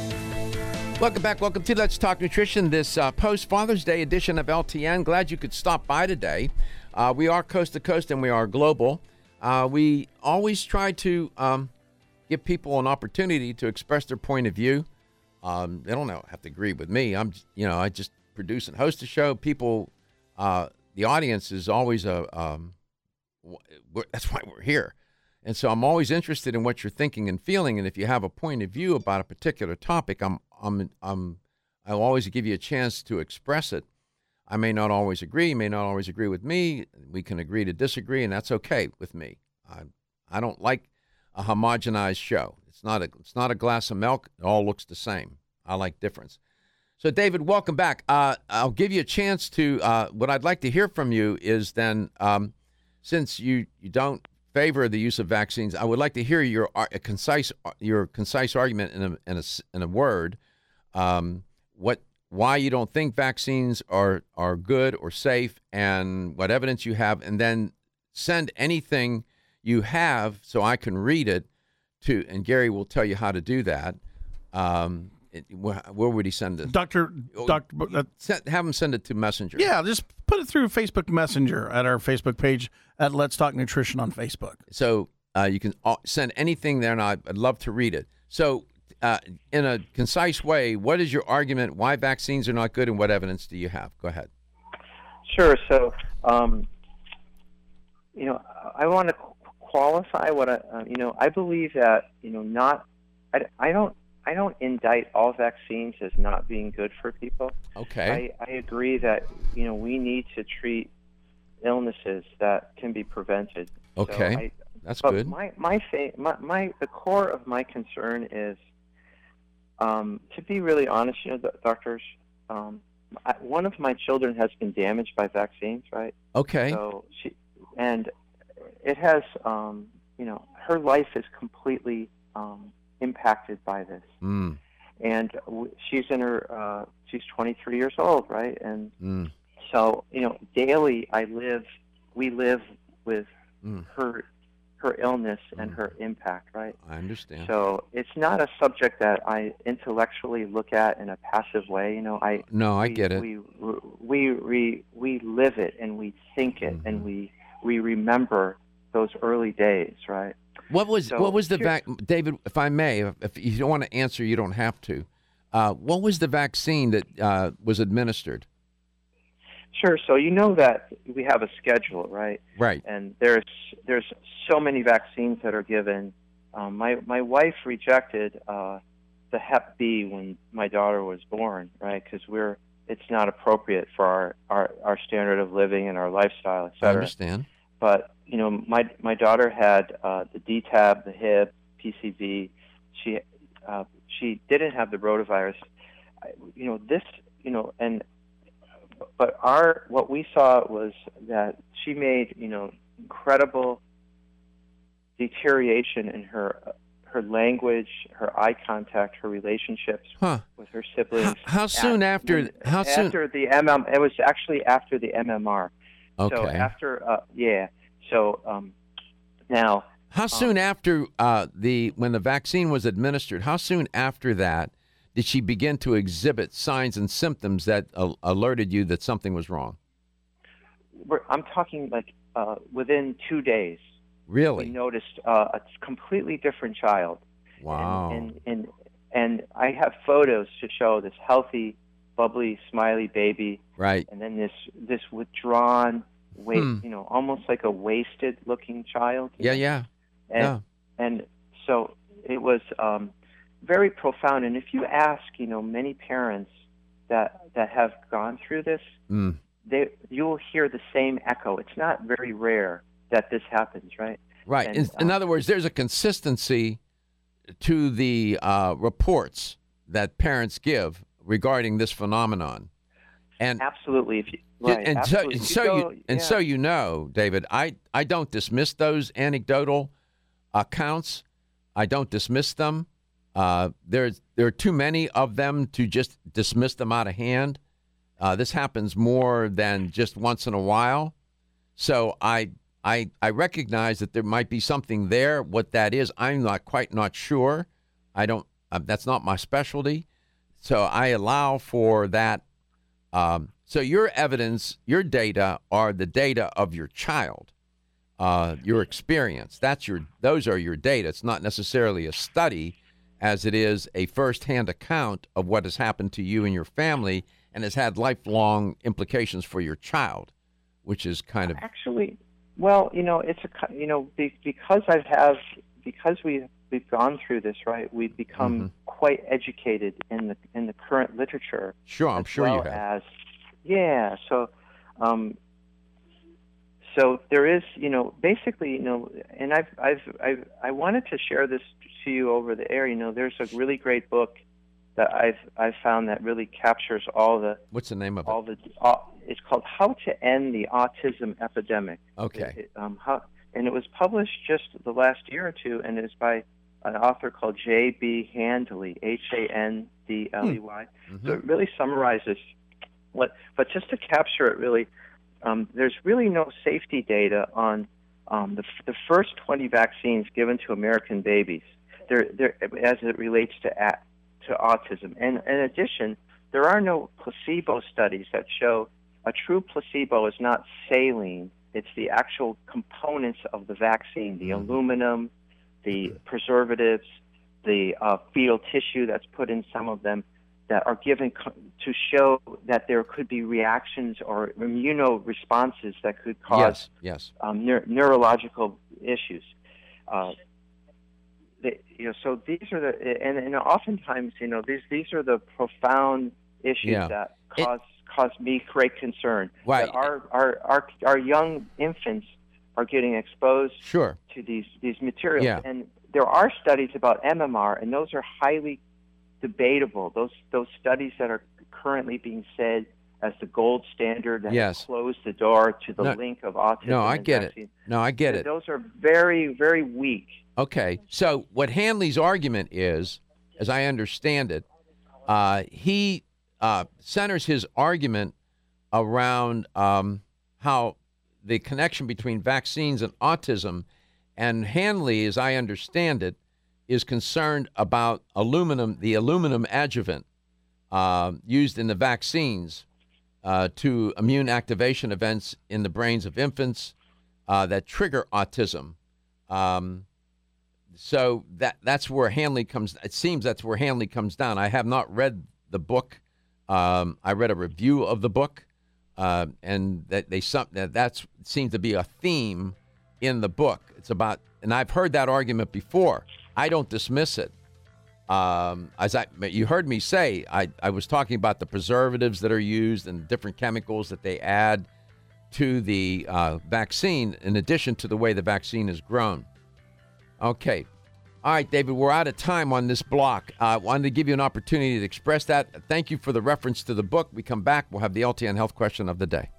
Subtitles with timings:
[1.01, 1.41] Welcome back.
[1.41, 5.03] Welcome to Let's Talk Nutrition, this uh, post Father's Day edition of LTN.
[5.03, 6.51] Glad you could stop by today.
[6.93, 9.01] Uh, we are coast to coast and we are global.
[9.41, 11.69] Uh, we always try to um,
[12.29, 14.85] give people an opportunity to express their point of view.
[15.41, 17.15] Um, they don't have to agree with me.
[17.15, 19.33] I'm, you know, I just produce and host a show.
[19.33, 19.89] People,
[20.37, 22.27] uh, the audience is always a.
[22.39, 22.75] Um,
[23.43, 24.93] we're, that's why we're here.
[25.43, 27.79] And so I'm always interested in what you're thinking and feeling.
[27.79, 31.37] And if you have a point of view about a particular topic, I'm, I'm, I'm,
[31.85, 33.83] I'll always give you a chance to express it.
[34.47, 36.85] I may not always agree, you may not always agree with me.
[37.09, 39.37] We can agree to disagree, and that's okay with me.
[39.69, 39.83] I,
[40.29, 40.89] I don't like
[41.33, 42.55] a homogenized show.
[42.67, 44.29] It's not a it's not a glass of milk.
[44.39, 45.37] It all looks the same.
[45.65, 46.39] I like difference.
[46.97, 48.03] So, David, welcome back.
[48.07, 49.79] Uh, I'll give you a chance to.
[49.81, 52.53] Uh, what I'd like to hear from you is then, um,
[53.01, 56.69] since you, you don't favor the use of vaccines, I would like to hear your
[56.75, 59.43] a concise your concise argument in a in a,
[59.73, 60.37] in a word.
[60.93, 66.85] Um, what why you don't think vaccines are are good or safe, and what evidence
[66.85, 67.71] you have, and then
[68.13, 69.23] send anything
[69.63, 71.45] you have so I can read it
[72.01, 73.95] to, and Gary will tell you how to do that.
[74.53, 76.71] Um, it, where, where, would he send it?
[76.71, 77.13] Doctor,
[77.47, 78.03] Doctor, uh,
[78.47, 79.57] have him send it to Messenger.
[79.59, 83.99] Yeah, just put it through Facebook Messenger at our Facebook page at Let's Talk Nutrition
[83.99, 84.55] on Facebook.
[84.71, 85.73] So uh, you can
[86.05, 88.07] send anything there, and I'd love to read it.
[88.27, 88.65] So,
[89.01, 89.19] uh,
[89.51, 91.75] in a concise way, what is your argument?
[91.75, 93.91] Why vaccines are not good, and what evidence do you have?
[94.01, 94.29] Go ahead.
[95.35, 95.57] Sure.
[95.69, 96.67] So, um,
[98.13, 98.41] you know,
[98.75, 99.15] I want to
[99.59, 101.15] qualify what I, uh, you know.
[101.17, 102.85] I believe that you know, not.
[103.33, 107.51] I, I don't I don't indict all vaccines as not being good for people.
[107.75, 108.33] Okay.
[108.39, 110.89] I, I agree that you know we need to treat
[111.63, 113.71] illnesses that can be prevented.
[113.97, 114.33] Okay.
[114.33, 114.51] So I,
[114.83, 115.27] That's but good.
[115.27, 118.57] My my, fa- my my the core of my concern is
[119.81, 122.01] um, to be really honest, you know, doctors.
[122.49, 122.81] Um,
[123.25, 126.13] I, one of my children has been damaged by vaccines, right?
[126.35, 126.69] Okay.
[126.69, 127.33] So she
[127.77, 128.09] and
[128.83, 134.03] it has, um, you know, her life is completely um, impacted by this.
[134.21, 134.57] Mm.
[135.01, 138.57] And w- she's in her, uh, she's 23 years old, right?
[138.61, 139.31] And mm.
[139.71, 141.65] so, you know, daily I live,
[142.13, 142.61] we live
[143.05, 143.25] with
[143.65, 143.85] mm.
[143.95, 144.25] her,
[144.81, 146.75] her illness and her impact, right?
[146.89, 147.45] I understand.
[147.47, 151.95] So it's not a subject that I intellectually look at in a passive way.
[151.95, 153.21] You know, I no, I we, get it.
[153.21, 153.39] We
[153.99, 156.87] we we we live it and we think it mm-hmm.
[156.87, 157.31] and we
[157.63, 158.57] we remember
[158.91, 160.35] those early days, right?
[160.69, 161.85] What was So, what was the vac?
[162.05, 165.05] David, if I may, if, if you don't want to answer, you don't have to.
[165.53, 168.45] Uh, what was the vaccine that uh, was administered?
[169.73, 169.97] Sure.
[170.05, 172.41] So you know that we have a schedule, right?
[172.57, 172.81] Right.
[172.85, 173.45] And there's
[173.87, 174.05] there's
[174.49, 176.13] so many vaccines that are given.
[176.53, 178.79] Um, my my wife rejected uh,
[179.31, 182.03] the Hep B when my daughter was born, right?
[182.03, 182.57] Because we're
[182.87, 186.89] it's not appropriate for our, our our standard of living and our lifestyle, et I
[186.89, 187.45] understand.
[187.79, 192.49] But you know, my my daughter had uh, the DTaP, the HIB, PCV.
[193.03, 193.19] She
[193.67, 193.85] uh,
[194.19, 195.55] she didn't have the rotavirus.
[196.21, 197.03] I- You know this.
[197.43, 198.03] You know, and
[199.17, 200.93] but our what we saw was
[201.27, 203.81] that she made you know incredible
[205.17, 206.61] deterioration in her
[207.05, 210.39] her language, her eye contact, her relationships Huh.
[210.55, 211.35] with her siblings.
[211.43, 212.49] How soon At- after?
[212.63, 213.07] How soon?
[213.07, 215.71] after the MM, it was actually after the MMR.
[216.17, 216.55] So Okay.
[216.57, 217.67] after, uh, yeah.
[218.09, 218.71] So um,
[219.49, 223.41] now, How soon after uh, the when the vaccine was administered?
[223.41, 224.71] How soon after that
[225.15, 229.49] did she begin to exhibit signs and symptoms that uh, alerted you that something was
[229.49, 229.77] wrong?
[231.29, 233.79] I'm talking like uh, within two days,
[234.27, 234.65] Really?
[234.65, 237.17] we noticed uh, a completely different child.
[237.61, 238.11] Wow.
[238.11, 238.67] And, and
[239.13, 241.75] and I have photos to show this healthy,
[242.15, 244.07] bubbly, smiley baby, right.
[244.11, 246.03] and then this this withdrawn,
[246.35, 246.79] wa- Hmm.
[246.83, 249.31] you know, almost like a wasted-looking child.
[249.37, 249.51] Yeah.
[249.53, 249.83] Yeah.
[250.29, 250.59] And, Yeah.
[250.97, 251.23] and
[251.67, 253.11] so it was um,
[253.63, 254.45] very profound.
[254.45, 256.51] And if you ask, you know, many parents
[257.09, 259.37] that that have gone through this, Mm.
[259.65, 261.57] they you will hear the same echo.
[261.57, 264.19] It's not very rare that this happens, right?
[264.45, 264.67] Right.
[264.67, 266.79] And, in, in um, other words, there's a consistency
[267.59, 272.69] to the uh, reports that parents give regarding this phenomenon.
[273.39, 274.19] And Absolutely.
[274.19, 275.39] If you, right, and absolutely.
[275.39, 276.25] so, so go- you and yeah.
[276.25, 279.91] so you know, David, I, I don't dismiss those anecdotal
[280.53, 281.23] accounts.
[281.75, 282.85] I don't dismiss them.
[283.35, 287.59] Uh, there's there are too many of them to just dismiss them out of hand.
[288.19, 291.15] Uh, this happens more than just once in a while.
[291.75, 292.51] So I
[292.83, 295.41] I I recognize that there might be something there.
[295.41, 297.67] What that is, I'm not quite not sure.
[298.13, 298.45] I don't.
[298.71, 300.07] Uh, that's not my specialty.
[300.59, 302.41] So I allow for that.
[303.11, 307.51] Um, so your evidence, your data are the data of your child,
[308.19, 309.57] uh, your experience.
[309.57, 310.05] That's your.
[310.21, 311.09] Those are your data.
[311.09, 312.75] It's not necessarily a study,
[313.21, 317.23] as it is a firsthand account of what has happened to you and your family,
[317.53, 320.31] and has had lifelong implications for your child,
[320.83, 322.17] which is kind of Actually,
[322.57, 325.37] well, you know, it's a you know because I have
[325.85, 327.93] because we we've gone through this, right?
[327.93, 328.67] We've become Mm-hmm.
[328.85, 331.75] quite educated in the in the current literature.
[331.85, 332.67] Sure, I'm sure you have.
[332.67, 333.01] As
[333.63, 334.49] yeah, so
[334.99, 335.37] um,
[336.97, 341.17] so there is, you know, basically, you know, and I've, I've, I've, I wanted to
[341.17, 341.61] share this
[342.05, 342.87] to you over the air.
[342.87, 344.37] You know, there's a really great book
[344.95, 347.57] that I've, I've found that really captures all the.
[347.71, 348.59] What's the name of all it?
[348.63, 351.99] The, all, it's called How to End the Autism Epidemic.
[352.17, 352.53] Okay.
[352.55, 355.97] It, it, um, how, and it was published just the last year or two, and
[355.97, 356.43] it's by
[356.83, 358.31] an author called J.B.
[358.33, 360.87] Handley, H-A-N-D-L-E-Y.
[361.11, 361.27] Mm-hmm.
[361.27, 362.37] So it really summarizes
[363.11, 364.87] what, but just to capture it really,
[365.43, 367.87] um, there's really no safety data on
[368.27, 371.63] um, the, the first 20 vaccines given to American babies,
[372.11, 373.69] they're, they're, as it relates to
[374.47, 375.15] to autism.
[375.19, 376.17] And in addition,
[376.51, 378.89] there are no placebo studies that show
[379.25, 384.69] a true placebo is not saline; it's the actual components of the vaccine, the Mm-hmm.
[384.69, 385.29] aluminum,
[385.83, 387.07] the preservatives,
[387.63, 390.23] the uh, fetal tissue that's put in some of them
[390.67, 391.53] that are given co-
[391.85, 397.11] to show that there could be reactions or immuno responses that could cause Yes.
[397.11, 397.31] Yes.
[397.41, 399.43] um, neur- neurological issues.
[400.07, 400.31] Uh,
[401.61, 405.23] they, you know, so these are the and, and oftentimes you know these these are
[405.23, 406.31] the profound
[406.63, 407.07] issues Yeah.
[407.07, 407.79] that cause
[408.15, 409.49] cause me great concern.
[409.65, 409.85] Right.
[409.85, 412.27] That our, our our our young infants
[412.77, 414.17] are getting exposed Sure.
[414.35, 415.61] to these these materials, Yeah.
[415.63, 418.79] and there are studies about MMR, and those are highly
[419.41, 420.09] debatable.
[420.13, 422.85] Those those studies that are currently being said
[423.21, 424.85] as the gold standard that Yes.
[424.85, 426.87] close the door to the No- link of autism.
[426.87, 427.63] No, I get vaccine.
[427.65, 427.69] it.
[427.87, 428.45] No, I get it.
[428.45, 430.27] Those are very very weak.
[430.57, 430.99] Okay.
[431.07, 433.19] So what Handley's argument is,
[433.59, 434.65] as I understand it,
[435.27, 436.23] uh, he
[436.59, 438.35] uh, centers his argument
[438.93, 440.21] around um,
[440.59, 440.97] how
[441.43, 443.85] the connection between vaccines and autism,
[444.37, 446.35] and Handley, as I understand it,
[446.87, 450.25] is concerned about aluminum, the aluminum adjuvant
[450.91, 452.85] uh, used in the vaccines
[453.43, 456.93] uh, to immune activation events in the brains of infants
[457.47, 458.95] uh, that trigger autism.
[459.49, 460.05] Um,
[460.95, 462.95] so that that's where Handley comes.
[463.03, 464.57] It seems that's where Handley comes down.
[464.57, 466.19] I have not read the book.
[466.69, 468.65] Um, I read a review of the book,
[469.17, 472.75] uh, and that they some that that's seems to be a theme
[473.19, 473.81] in the book.
[473.97, 476.25] It's about, and I've heard that argument before.
[476.55, 477.51] I don't dismiss it.
[478.31, 482.51] Um, as I you heard me say, I, I was talking about the preservatives that
[482.53, 484.87] are used and different chemicals that they add
[485.51, 489.45] to the uh, vaccine, in addition to the way the vaccine is grown.
[490.41, 490.85] Okay.
[491.43, 493.51] All right, David, we're out of time on this block.
[493.59, 495.67] I uh, wanted to give you an opportunity to express that.
[495.89, 497.27] Thank you for the reference to the book.
[497.33, 499.49] We come back, we'll have the LTN health question of the day.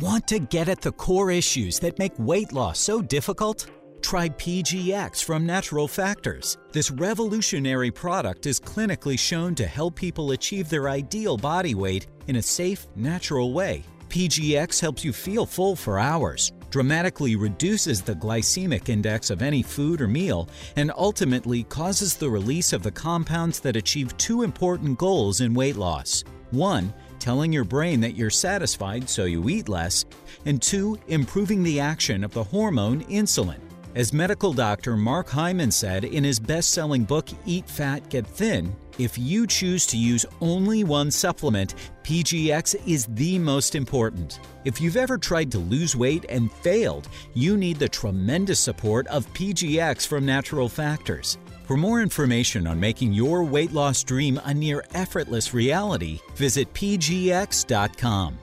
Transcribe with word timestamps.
Want 0.00 0.26
to 0.28 0.38
get 0.38 0.70
at 0.70 0.80
the 0.80 0.92
core 0.92 1.30
issues 1.30 1.80
that 1.80 1.98
make 1.98 2.12
weight 2.18 2.54
loss 2.54 2.78
so 2.80 3.02
difficult? 3.02 3.66
Try 4.04 4.28
PGX 4.28 5.24
from 5.24 5.46
Natural 5.46 5.88
Factors. 5.88 6.58
This 6.72 6.90
revolutionary 6.90 7.90
product 7.90 8.44
is 8.44 8.60
clinically 8.60 9.18
shown 9.18 9.54
to 9.54 9.66
help 9.66 9.96
people 9.96 10.32
achieve 10.32 10.68
their 10.68 10.90
ideal 10.90 11.38
body 11.38 11.74
weight 11.74 12.06
in 12.26 12.36
a 12.36 12.42
safe, 12.42 12.86
natural 12.96 13.54
way. 13.54 13.82
PGX 14.10 14.78
helps 14.78 15.06
you 15.06 15.14
feel 15.14 15.46
full 15.46 15.74
for 15.74 15.98
hours, 15.98 16.52
dramatically 16.68 17.34
reduces 17.34 18.02
the 18.02 18.14
glycemic 18.14 18.90
index 18.90 19.30
of 19.30 19.40
any 19.40 19.62
food 19.62 20.02
or 20.02 20.06
meal, 20.06 20.50
and 20.76 20.92
ultimately 20.98 21.62
causes 21.64 22.14
the 22.14 22.28
release 22.28 22.74
of 22.74 22.82
the 22.82 22.92
compounds 22.92 23.58
that 23.60 23.74
achieve 23.74 24.14
two 24.18 24.42
important 24.42 24.98
goals 24.98 25.40
in 25.40 25.54
weight 25.54 25.76
loss. 25.76 26.22
One, 26.50 26.92
telling 27.20 27.54
your 27.54 27.64
brain 27.64 28.02
that 28.02 28.16
you're 28.16 28.28
satisfied 28.28 29.08
so 29.08 29.24
you 29.24 29.48
eat 29.48 29.70
less, 29.70 30.04
and 30.44 30.60
two, 30.60 30.98
improving 31.08 31.62
the 31.62 31.80
action 31.80 32.22
of 32.22 32.34
the 32.34 32.44
hormone 32.44 33.02
insulin. 33.04 33.63
As 33.94 34.12
medical 34.12 34.52
doctor 34.52 34.96
Mark 34.96 35.28
Hyman 35.28 35.70
said 35.70 36.02
in 36.02 36.24
his 36.24 36.40
best 36.40 36.70
selling 36.70 37.04
book, 37.04 37.28
Eat 37.46 37.68
Fat, 37.68 38.08
Get 38.08 38.26
Thin, 38.26 38.74
if 38.98 39.16
you 39.16 39.46
choose 39.46 39.86
to 39.86 39.96
use 39.96 40.26
only 40.40 40.82
one 40.82 41.12
supplement, 41.12 41.76
PGX 42.02 42.88
is 42.88 43.06
the 43.10 43.38
most 43.38 43.76
important. 43.76 44.40
If 44.64 44.80
you've 44.80 44.96
ever 44.96 45.16
tried 45.16 45.52
to 45.52 45.58
lose 45.58 45.94
weight 45.94 46.26
and 46.28 46.50
failed, 46.50 47.08
you 47.34 47.56
need 47.56 47.78
the 47.78 47.88
tremendous 47.88 48.58
support 48.58 49.06
of 49.06 49.32
PGX 49.32 50.04
from 50.08 50.26
Natural 50.26 50.68
Factors. 50.68 51.38
For 51.62 51.76
more 51.76 52.02
information 52.02 52.66
on 52.66 52.80
making 52.80 53.12
your 53.12 53.44
weight 53.44 53.72
loss 53.72 54.02
dream 54.02 54.40
a 54.44 54.52
near 54.52 54.84
effortless 54.94 55.54
reality, 55.54 56.18
visit 56.34 56.72
pgx.com. 56.74 58.38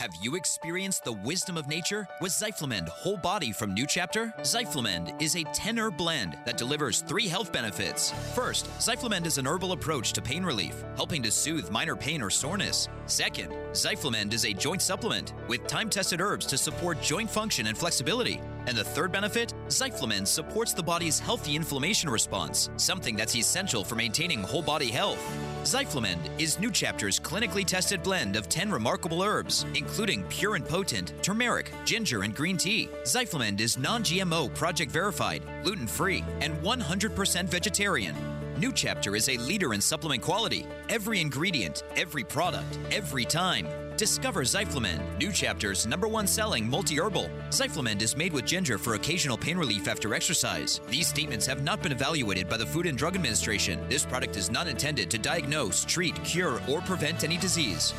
Have 0.00 0.16
you 0.20 0.34
experienced 0.34 1.04
the 1.04 1.12
wisdom 1.12 1.56
of 1.56 1.68
nature 1.68 2.08
with 2.20 2.32
Zyflamend 2.32 2.88
Whole 2.88 3.16
Body 3.16 3.52
from 3.52 3.72
New 3.72 3.86
Chapter? 3.86 4.34
Zyflamend 4.40 5.22
is 5.22 5.36
a 5.36 5.44
10 5.44 5.78
herb 5.78 5.96
blend 5.96 6.36
that 6.44 6.56
delivers 6.56 7.02
three 7.02 7.28
health 7.28 7.52
benefits. 7.52 8.10
First, 8.34 8.66
Zyflamend 8.80 9.24
is 9.24 9.38
an 9.38 9.46
herbal 9.46 9.70
approach 9.70 10.12
to 10.14 10.20
pain 10.20 10.42
relief, 10.42 10.74
helping 10.96 11.22
to 11.22 11.30
soothe 11.30 11.70
minor 11.70 11.94
pain 11.94 12.22
or 12.22 12.28
soreness. 12.28 12.88
Second, 13.06 13.52
Zyflamend 13.70 14.32
is 14.32 14.44
a 14.44 14.52
joint 14.52 14.82
supplement 14.82 15.32
with 15.46 15.64
time 15.68 15.88
tested 15.88 16.20
herbs 16.20 16.46
to 16.46 16.58
support 16.58 17.00
joint 17.00 17.30
function 17.30 17.68
and 17.68 17.78
flexibility. 17.78 18.40
And 18.66 18.76
the 18.76 18.84
third 18.84 19.12
benefit, 19.12 19.54
Zyflamend 19.68 20.26
supports 20.26 20.72
the 20.72 20.82
body's 20.82 21.18
healthy 21.18 21.56
inflammation 21.56 22.08
response, 22.08 22.70
something 22.76 23.16
that's 23.16 23.36
essential 23.36 23.84
for 23.84 23.94
maintaining 23.94 24.42
whole 24.42 24.62
body 24.62 24.90
health. 24.90 25.20
Zyflamend 25.62 26.18
is 26.38 26.58
New 26.58 26.70
Chapter's 26.70 27.18
clinically 27.18 27.64
tested 27.64 28.02
blend 28.02 28.36
of 28.36 28.48
10 28.48 28.70
remarkable 28.70 29.22
herbs, 29.22 29.64
including 29.74 30.22
pure 30.24 30.54
and 30.54 30.64
potent 30.64 31.12
turmeric, 31.22 31.72
ginger, 31.84 32.22
and 32.22 32.34
green 32.34 32.56
tea. 32.56 32.88
Zyflamend 33.04 33.60
is 33.60 33.78
non 33.78 34.02
GMO, 34.02 34.54
project 34.54 34.90
verified, 34.90 35.42
gluten 35.62 35.86
free, 35.86 36.24
and 36.40 36.54
100% 36.58 37.44
vegetarian. 37.46 38.33
New 38.56 38.70
Chapter 38.70 39.16
is 39.16 39.28
a 39.28 39.36
leader 39.38 39.74
in 39.74 39.80
supplement 39.80 40.22
quality. 40.22 40.64
Every 40.88 41.20
ingredient, 41.20 41.82
every 41.96 42.22
product, 42.22 42.78
every 42.92 43.24
time. 43.24 43.66
Discover 43.96 44.42
Zyflamend, 44.42 45.18
New 45.18 45.32
Chapter's 45.32 45.88
number 45.88 46.06
one 46.06 46.28
selling 46.28 46.68
multi 46.68 47.00
herbal. 47.00 47.28
Zyflamend 47.50 48.00
is 48.00 48.16
made 48.16 48.32
with 48.32 48.44
ginger 48.44 48.78
for 48.78 48.94
occasional 48.94 49.36
pain 49.36 49.58
relief 49.58 49.88
after 49.88 50.14
exercise. 50.14 50.80
These 50.88 51.08
statements 51.08 51.46
have 51.46 51.64
not 51.64 51.82
been 51.82 51.90
evaluated 51.90 52.48
by 52.48 52.56
the 52.56 52.66
Food 52.66 52.86
and 52.86 52.96
Drug 52.96 53.16
Administration. 53.16 53.80
This 53.88 54.06
product 54.06 54.36
is 54.36 54.52
not 54.52 54.68
intended 54.68 55.10
to 55.10 55.18
diagnose, 55.18 55.84
treat, 55.84 56.14
cure, 56.22 56.60
or 56.68 56.80
prevent 56.80 57.24
any 57.24 57.36
disease. 57.36 57.92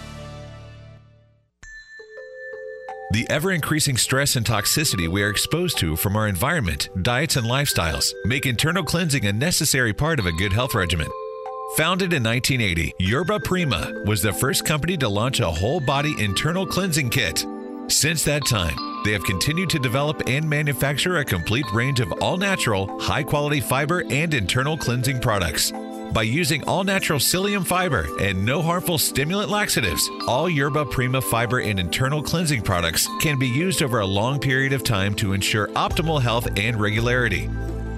The 3.15 3.25
ever 3.29 3.53
increasing 3.53 3.95
stress 3.95 4.35
and 4.35 4.45
toxicity 4.45 5.07
we 5.07 5.23
are 5.23 5.29
exposed 5.29 5.77
to 5.77 5.95
from 5.95 6.17
our 6.17 6.27
environment, 6.27 6.89
diets, 7.01 7.37
and 7.37 7.47
lifestyles 7.47 8.13
make 8.25 8.45
internal 8.45 8.83
cleansing 8.83 9.25
a 9.25 9.31
necessary 9.31 9.93
part 9.93 10.19
of 10.19 10.25
a 10.25 10.33
good 10.33 10.51
health 10.51 10.75
regimen. 10.75 11.07
Founded 11.77 12.11
in 12.11 12.21
1980, 12.23 12.93
Yerba 12.97 13.39
Prima 13.39 14.03
was 14.05 14.21
the 14.21 14.33
first 14.33 14.65
company 14.65 14.97
to 14.97 15.07
launch 15.07 15.39
a 15.39 15.49
whole 15.49 15.79
body 15.79 16.13
internal 16.21 16.67
cleansing 16.67 17.09
kit. 17.09 17.45
Since 17.87 18.25
that 18.25 18.45
time, 18.45 18.75
they 19.05 19.13
have 19.13 19.23
continued 19.23 19.69
to 19.69 19.79
develop 19.79 20.23
and 20.27 20.49
manufacture 20.49 21.19
a 21.19 21.23
complete 21.23 21.71
range 21.73 22.01
of 22.01 22.11
all 22.21 22.35
natural, 22.35 22.99
high 22.99 23.23
quality 23.23 23.61
fiber 23.61 24.03
and 24.09 24.33
internal 24.33 24.75
cleansing 24.75 25.21
products. 25.21 25.71
By 26.15 26.21
using 26.21 26.63
all 26.63 26.85
natural 26.85 27.19
psyllium 27.19 27.67
fiber 27.67 28.07
and 28.21 28.45
no 28.45 28.61
harmful 28.61 28.97
stimulant 28.97 29.49
laxatives, 29.49 30.09
all 30.29 30.49
Yerba 30.49 30.85
Prima 30.85 31.19
fiber 31.19 31.59
and 31.59 31.77
internal 31.77 32.23
cleansing 32.23 32.61
products 32.61 33.09
can 33.19 33.37
be 33.37 33.49
used 33.49 33.83
over 33.83 33.99
a 33.99 34.05
long 34.05 34.39
period 34.39 34.71
of 34.71 34.81
time 34.81 35.13
to 35.15 35.33
ensure 35.33 35.67
optimal 35.73 36.21
health 36.21 36.47
and 36.57 36.79
regularity. 36.79 37.49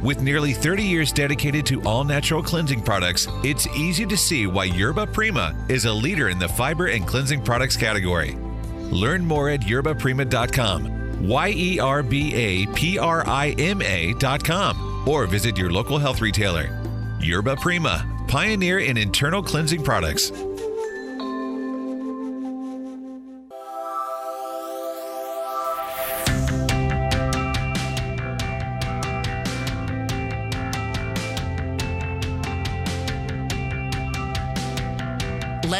With 0.01 0.23
nearly 0.23 0.53
30 0.53 0.81
years 0.81 1.11
dedicated 1.11 1.63
to 1.67 1.79
all 1.83 2.03
natural 2.03 2.41
cleansing 2.41 2.81
products, 2.81 3.27
it's 3.43 3.67
easy 3.77 4.07
to 4.07 4.17
see 4.17 4.47
why 4.47 4.63
Yerba 4.63 5.05
Prima 5.05 5.55
is 5.69 5.85
a 5.85 5.93
leader 5.93 6.29
in 6.29 6.39
the 6.39 6.49
fiber 6.49 6.87
and 6.87 7.05
cleansing 7.05 7.43
products 7.43 7.77
category. 7.77 8.35
Learn 8.89 9.23
more 9.23 9.49
at 9.49 9.61
yerbaprima.com, 9.61 11.27
Y 11.29 11.53
E 11.55 11.79
R 11.79 12.01
B 12.01 12.33
A 12.33 12.65
P 12.73 12.97
R 12.97 13.23
I 13.27 13.49
M 13.59 13.79
A.com, 13.83 15.07
or 15.07 15.27
visit 15.27 15.55
your 15.55 15.71
local 15.71 15.99
health 15.99 16.19
retailer. 16.19 16.76
Yerba 17.19 17.55
Prima, 17.55 18.05
pioneer 18.27 18.79
in 18.79 18.95
internal 18.95 19.41
cleansing 19.41 19.83
products. 19.83 20.31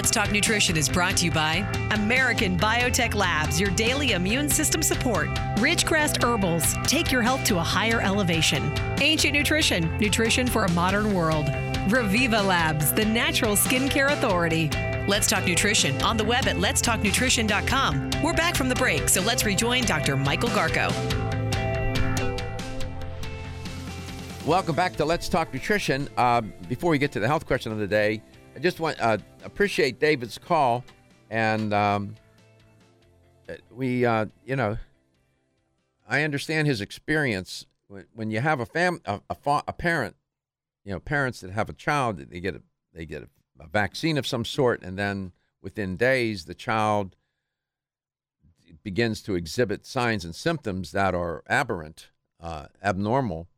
Let's 0.08 0.16
Talk 0.16 0.32
Nutrition 0.32 0.78
is 0.78 0.88
brought 0.88 1.18
to 1.18 1.26
you 1.26 1.32
by 1.32 1.70
American 1.92 2.58
Biotech 2.58 3.14
Labs, 3.14 3.60
your 3.60 3.72
daily 3.72 4.14
immune 4.14 4.48
system 4.48 4.82
support. 4.82 5.28
Ridgecrest 5.58 6.24
Herbals, 6.24 6.76
take 6.88 7.12
your 7.12 7.22
health 7.22 7.44
to 7.44 7.58
a 7.58 7.62
higher 7.62 8.00
elevation. 8.00 8.72
Ancient 9.02 9.34
Nutrition, 9.34 9.98
nutrition 9.98 10.48
for 10.48 10.64
a 10.64 10.72
modern 10.72 11.14
world. 11.14 11.48
Reviva 11.90 12.42
Labs, 12.42 12.94
the 12.94 13.04
natural 13.04 13.58
skincare 13.58 14.14
authority. 14.14 14.70
Let's 15.10 15.28
Talk 15.28 15.46
Nutrition 15.46 16.02
on 16.02 16.16
the 16.16 16.24
web 16.24 16.48
at 16.48 16.56
letstalknutrition.com. 16.56 18.12
We're 18.24 18.32
back 18.32 18.56
from 18.56 18.70
the 18.70 18.76
break, 18.76 19.10
so 19.10 19.20
let's 19.24 19.44
rejoin 19.44 19.84
Dr. 19.84 20.16
Michael 20.16 20.50
Garko. 20.52 20.88
Welcome 24.46 24.78
back 24.78 24.96
to 24.96 25.04
Let's 25.04 25.28
Talk 25.28 25.54
Nutrition. 25.54 26.08
Uh, 26.16 26.40
before 26.70 26.92
we 26.92 26.98
get 26.98 27.12
to 27.12 27.20
the 27.20 27.28
health 27.28 27.46
question 27.46 27.74
of 27.74 27.80
the 27.80 27.88
day, 27.88 28.22
I 28.58 28.60
just 28.60 28.80
want 28.80 29.00
uh, 29.00 29.20
appreciate 29.44 30.00
David's 30.00 30.40
call, 30.40 30.84
and 31.30 31.72
um, 31.76 32.16
we, 33.70 34.04
uh, 34.04 34.26
you 34.48 34.56
know, 34.56 34.80
I 36.10 36.24
understand 36.24 36.68
his 36.68 36.82
experience. 36.82 37.68
When, 37.88 38.06
when 38.16 38.32
you 38.32 38.40
have 38.40 38.60
a 38.60 38.66
fam, 38.66 39.00
a, 39.06 39.22
a, 39.30 39.36
fa- 39.36 39.62
a, 39.68 39.74
parent, 39.74 40.16
you 40.84 40.92
know, 40.92 41.00
parents 41.00 41.40
that 41.42 41.52
have 41.52 41.70
a 41.70 41.74
child, 41.74 42.18
they 42.18 42.40
get 42.40 42.56
a 42.56 42.64
they 42.96 43.06
get 43.06 43.22
a, 43.22 43.64
a 43.64 43.68
vaccine 43.68 44.18
of 44.18 44.26
some 44.26 44.44
sort, 44.44 44.82
and 44.82 44.98
then 44.98 45.34
within 45.62 45.96
days, 45.96 46.46
the 46.46 46.56
child 46.56 47.16
begins 48.82 49.22
to 49.22 49.36
exhibit 49.36 49.86
signs 49.86 50.26
and 50.26 50.34
symptoms 50.34 50.94
that 50.94 51.14
are 51.14 51.44
aberrant, 51.48 52.10
uh, 52.42 52.66
abnormal 52.84 53.50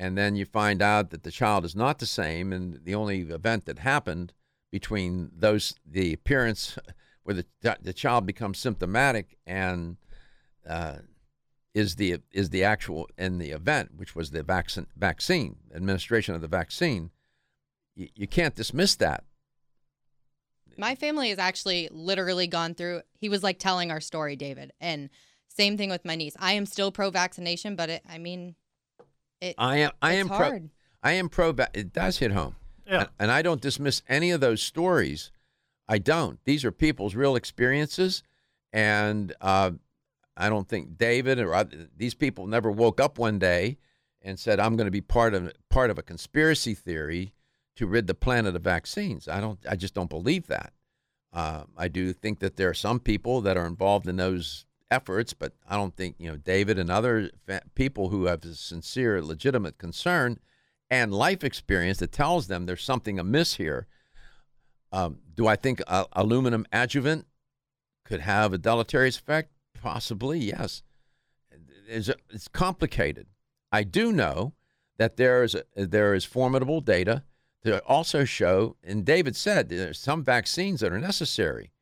and 0.00 0.16
then 0.16 0.34
you 0.34 0.46
find 0.46 0.80
out 0.80 1.10
that 1.10 1.24
the 1.24 1.30
child 1.30 1.62
is 1.62 1.76
not 1.76 1.98
the 1.98 2.06
same 2.06 2.54
and 2.54 2.80
the 2.84 2.94
only 2.94 3.20
event 3.20 3.66
that 3.66 3.80
happened 3.80 4.32
between 4.72 5.30
those 5.36 5.74
the 5.84 6.14
appearance 6.14 6.78
where 7.22 7.34
the, 7.34 7.76
the 7.82 7.92
child 7.92 8.24
becomes 8.24 8.58
symptomatic 8.58 9.36
and 9.46 9.98
uh, 10.66 10.96
is 11.74 11.96
the 11.96 12.16
is 12.32 12.48
the 12.48 12.64
actual 12.64 13.08
in 13.18 13.36
the 13.36 13.50
event 13.50 13.90
which 13.94 14.16
was 14.16 14.30
the 14.30 14.42
vaccine 14.42 14.86
vaccine 14.96 15.56
administration 15.74 16.34
of 16.34 16.40
the 16.40 16.48
vaccine 16.48 17.10
you, 17.94 18.08
you 18.14 18.26
can't 18.26 18.54
dismiss 18.54 18.94
that. 18.96 19.24
My 20.78 20.94
family 20.94 21.28
has 21.28 21.38
actually 21.38 21.90
literally 21.92 22.46
gone 22.46 22.74
through 22.74 23.02
he 23.12 23.28
was 23.28 23.42
like 23.42 23.58
telling 23.58 23.90
our 23.90 24.00
story 24.00 24.34
david 24.34 24.72
and 24.80 25.10
same 25.48 25.76
thing 25.76 25.90
with 25.90 26.06
my 26.06 26.14
niece. 26.14 26.36
I 26.38 26.52
am 26.52 26.64
still 26.64 26.90
pro 26.90 27.10
vaccination 27.10 27.76
but 27.76 27.90
it, 27.90 28.02
i 28.08 28.16
mean 28.16 28.54
it, 29.40 29.54
I 29.58 29.78
am. 29.78 29.90
I 30.00 30.14
am 30.14 30.28
hard. 30.28 30.50
pro. 30.50 30.70
I 31.02 31.12
am 31.12 31.28
pro. 31.28 31.54
It 31.74 31.92
does 31.92 32.18
hit 32.18 32.32
home. 32.32 32.56
Yeah. 32.86 33.00
And, 33.00 33.08
and 33.18 33.32
I 33.32 33.42
don't 33.42 33.60
dismiss 33.60 34.02
any 34.08 34.30
of 34.30 34.40
those 34.40 34.62
stories. 34.62 35.30
I 35.88 35.98
don't. 35.98 36.38
These 36.44 36.64
are 36.64 36.72
people's 36.72 37.14
real 37.14 37.36
experiences, 37.36 38.22
and 38.72 39.34
uh, 39.40 39.72
I 40.36 40.48
don't 40.48 40.68
think 40.68 40.96
David 40.96 41.38
or 41.40 41.54
other, 41.54 41.88
these 41.96 42.14
people 42.14 42.46
never 42.46 42.70
woke 42.70 43.00
up 43.00 43.18
one 43.18 43.38
day 43.38 43.78
and 44.22 44.38
said, 44.38 44.60
"I'm 44.60 44.76
going 44.76 44.86
to 44.86 44.92
be 44.92 45.00
part 45.00 45.34
of 45.34 45.52
part 45.68 45.90
of 45.90 45.98
a 45.98 46.02
conspiracy 46.02 46.74
theory 46.74 47.34
to 47.76 47.86
rid 47.86 48.06
the 48.06 48.14
planet 48.14 48.54
of 48.54 48.62
vaccines." 48.62 49.26
I 49.26 49.40
don't. 49.40 49.58
I 49.68 49.76
just 49.76 49.94
don't 49.94 50.10
believe 50.10 50.46
that. 50.46 50.72
Uh, 51.32 51.64
I 51.76 51.88
do 51.88 52.12
think 52.12 52.40
that 52.40 52.56
there 52.56 52.68
are 52.68 52.74
some 52.74 53.00
people 53.00 53.40
that 53.42 53.56
are 53.56 53.66
involved 53.66 54.08
in 54.08 54.16
those 54.16 54.66
efforts, 54.90 55.32
but 55.32 55.52
I 55.68 55.76
don't 55.76 55.96
think 55.96 56.16
you 56.18 56.30
know 56.30 56.36
David 56.36 56.78
and 56.78 56.90
other 56.90 57.30
fa- 57.46 57.62
people 57.74 58.08
who 58.08 58.26
have 58.26 58.44
a 58.44 58.54
sincere, 58.54 59.22
legitimate 59.22 59.78
concern 59.78 60.38
and 60.90 61.14
life 61.14 61.44
experience 61.44 61.98
that 61.98 62.12
tells 62.12 62.48
them 62.48 62.66
there's 62.66 62.82
something 62.82 63.18
amiss 63.18 63.54
here. 63.54 63.86
Um, 64.92 65.18
do 65.34 65.46
I 65.46 65.54
think 65.54 65.80
uh, 65.86 66.04
aluminum 66.12 66.66
adjuvant 66.72 67.26
could 68.04 68.20
have 68.20 68.52
a 68.52 68.58
deleterious 68.58 69.18
effect? 69.18 69.52
Possibly, 69.80 70.40
yes. 70.40 70.82
It's, 71.86 72.10
it's 72.28 72.48
complicated. 72.48 73.28
I 73.70 73.84
do 73.84 74.10
know 74.10 74.54
that 74.98 75.16
there 75.16 75.44
is 75.44 75.54
a, 75.54 75.86
there 75.86 76.14
is 76.14 76.24
formidable 76.24 76.80
data 76.80 77.22
to 77.64 77.82
also 77.84 78.24
show, 78.24 78.76
and 78.82 79.04
David 79.04 79.36
said 79.36 79.68
there's 79.68 79.98
some 79.98 80.24
vaccines 80.24 80.80
that 80.80 80.92
are 80.92 80.98
necessary. 80.98 81.72